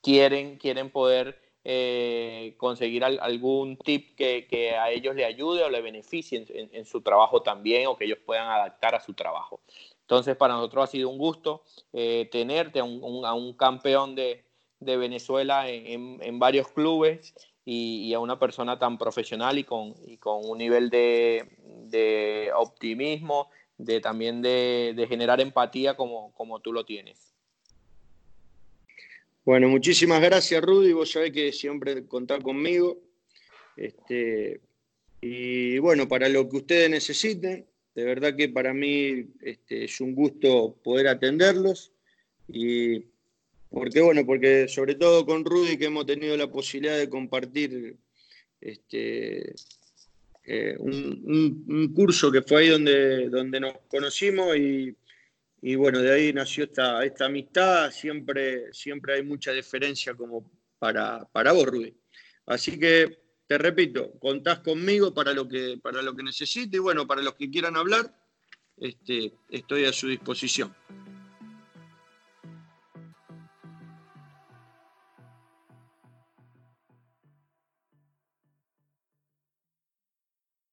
quieren, 0.00 0.56
quieren 0.56 0.90
poder 0.90 1.40
eh, 1.64 2.54
conseguir 2.58 3.02
algún 3.02 3.76
tip 3.76 4.16
que, 4.16 4.76
a 4.80 4.92
ellos 4.92 5.16
le 5.16 5.24
ayude 5.24 5.64
o 5.64 5.68
le 5.68 5.80
beneficie 5.80 6.46
en, 6.48 6.84
su 6.84 7.00
trabajo 7.00 7.42
también 7.42 7.88
o 7.88 7.96
que 7.96 8.04
ellos 8.04 8.18
puedan 8.24 8.46
adaptar 8.46 8.94
a 8.94 9.00
su 9.00 9.14
trabajo. 9.14 9.60
Entonces, 10.08 10.36
para 10.36 10.54
nosotros 10.54 10.84
ha 10.84 10.90
sido 10.90 11.10
un 11.10 11.18
gusto 11.18 11.64
eh, 11.92 12.30
tenerte 12.32 12.80
a 12.80 12.84
un, 12.84 13.52
campeón 13.58 14.14
de, 14.14 14.42
Venezuela 14.80 15.68
en, 15.68 16.38
varios 16.38 16.68
clubes 16.68 17.34
y, 17.66 18.14
a 18.14 18.18
una 18.18 18.38
persona 18.38 18.78
tan 18.78 18.96
profesional 18.96 19.58
y 19.58 19.64
con, 19.64 19.94
un 20.24 20.56
nivel 20.56 20.88
de, 20.88 22.50
optimismo 22.56 23.50
de 23.76 24.00
también 24.00 24.40
de, 24.40 25.06
generar 25.10 25.42
empatía 25.42 25.94
como, 25.94 26.32
como 26.32 26.60
tú 26.60 26.72
lo 26.72 26.86
tienes. 26.86 27.34
Bueno, 29.44 29.68
muchísimas 29.68 30.22
gracias 30.22 30.62
Rudy, 30.62 30.94
vos 30.94 31.10
sabés 31.10 31.32
que 31.32 31.52
siempre 31.52 32.06
contás 32.06 32.42
conmigo. 32.42 32.96
Este, 33.76 34.62
y 35.20 35.78
bueno, 35.80 36.08
para 36.08 36.30
lo 36.30 36.48
que 36.48 36.56
ustedes 36.56 36.88
necesiten, 36.88 37.66
de 37.98 38.04
verdad 38.04 38.36
que 38.36 38.48
para 38.48 38.72
mí 38.72 39.26
este, 39.40 39.84
es 39.84 40.00
un 40.00 40.14
gusto 40.14 40.78
poder 40.84 41.08
atenderlos. 41.08 41.90
Y 42.46 43.06
porque 43.68 44.00
bueno, 44.00 44.24
porque 44.24 44.68
sobre 44.68 44.94
todo 44.94 45.26
con 45.26 45.44
Rudy 45.44 45.76
que 45.76 45.86
hemos 45.86 46.06
tenido 46.06 46.36
la 46.36 46.46
posibilidad 46.46 46.96
de 46.96 47.08
compartir 47.08 47.96
este, 48.60 49.52
eh, 50.44 50.76
un, 50.78 51.92
curso 51.92 52.30
que 52.30 52.42
fue 52.42 52.62
ahí 52.62 52.68
donde, 52.68 53.28
donde 53.30 53.58
nos 53.58 53.78
conocimos 53.88 54.56
y, 54.56 55.74
bueno, 55.74 55.98
de 55.98 56.12
ahí 56.12 56.32
nació 56.32 56.64
esta, 56.64 57.00
amistad, 57.26 57.90
siempre, 57.90 58.72
siempre 58.72 59.14
hay 59.14 59.24
mucha 59.24 59.50
diferencia 59.52 60.14
como 60.14 60.48
para, 60.78 61.24
para 61.32 61.50
vos, 61.50 61.66
Rudy. 61.66 61.92
Así 62.46 62.78
que 62.78 63.18
te 63.48 63.56
repito, 63.56 64.12
contás 64.20 64.58
conmigo 64.58 65.14
para 65.14 65.32
lo 65.32 65.48
que, 65.48 65.78
para 65.82 66.02
lo 66.02 66.14
que 66.14 66.22
necesite 66.22 66.76
y 66.76 66.80
bueno, 66.80 67.06
para 67.06 67.22
los 67.22 67.34
que 67.34 67.50
quieran 67.50 67.76
hablar, 67.76 68.14
este, 68.76 69.32
estoy 69.48 69.86
a 69.86 69.92
su 69.92 70.06
disposición. 70.06 70.74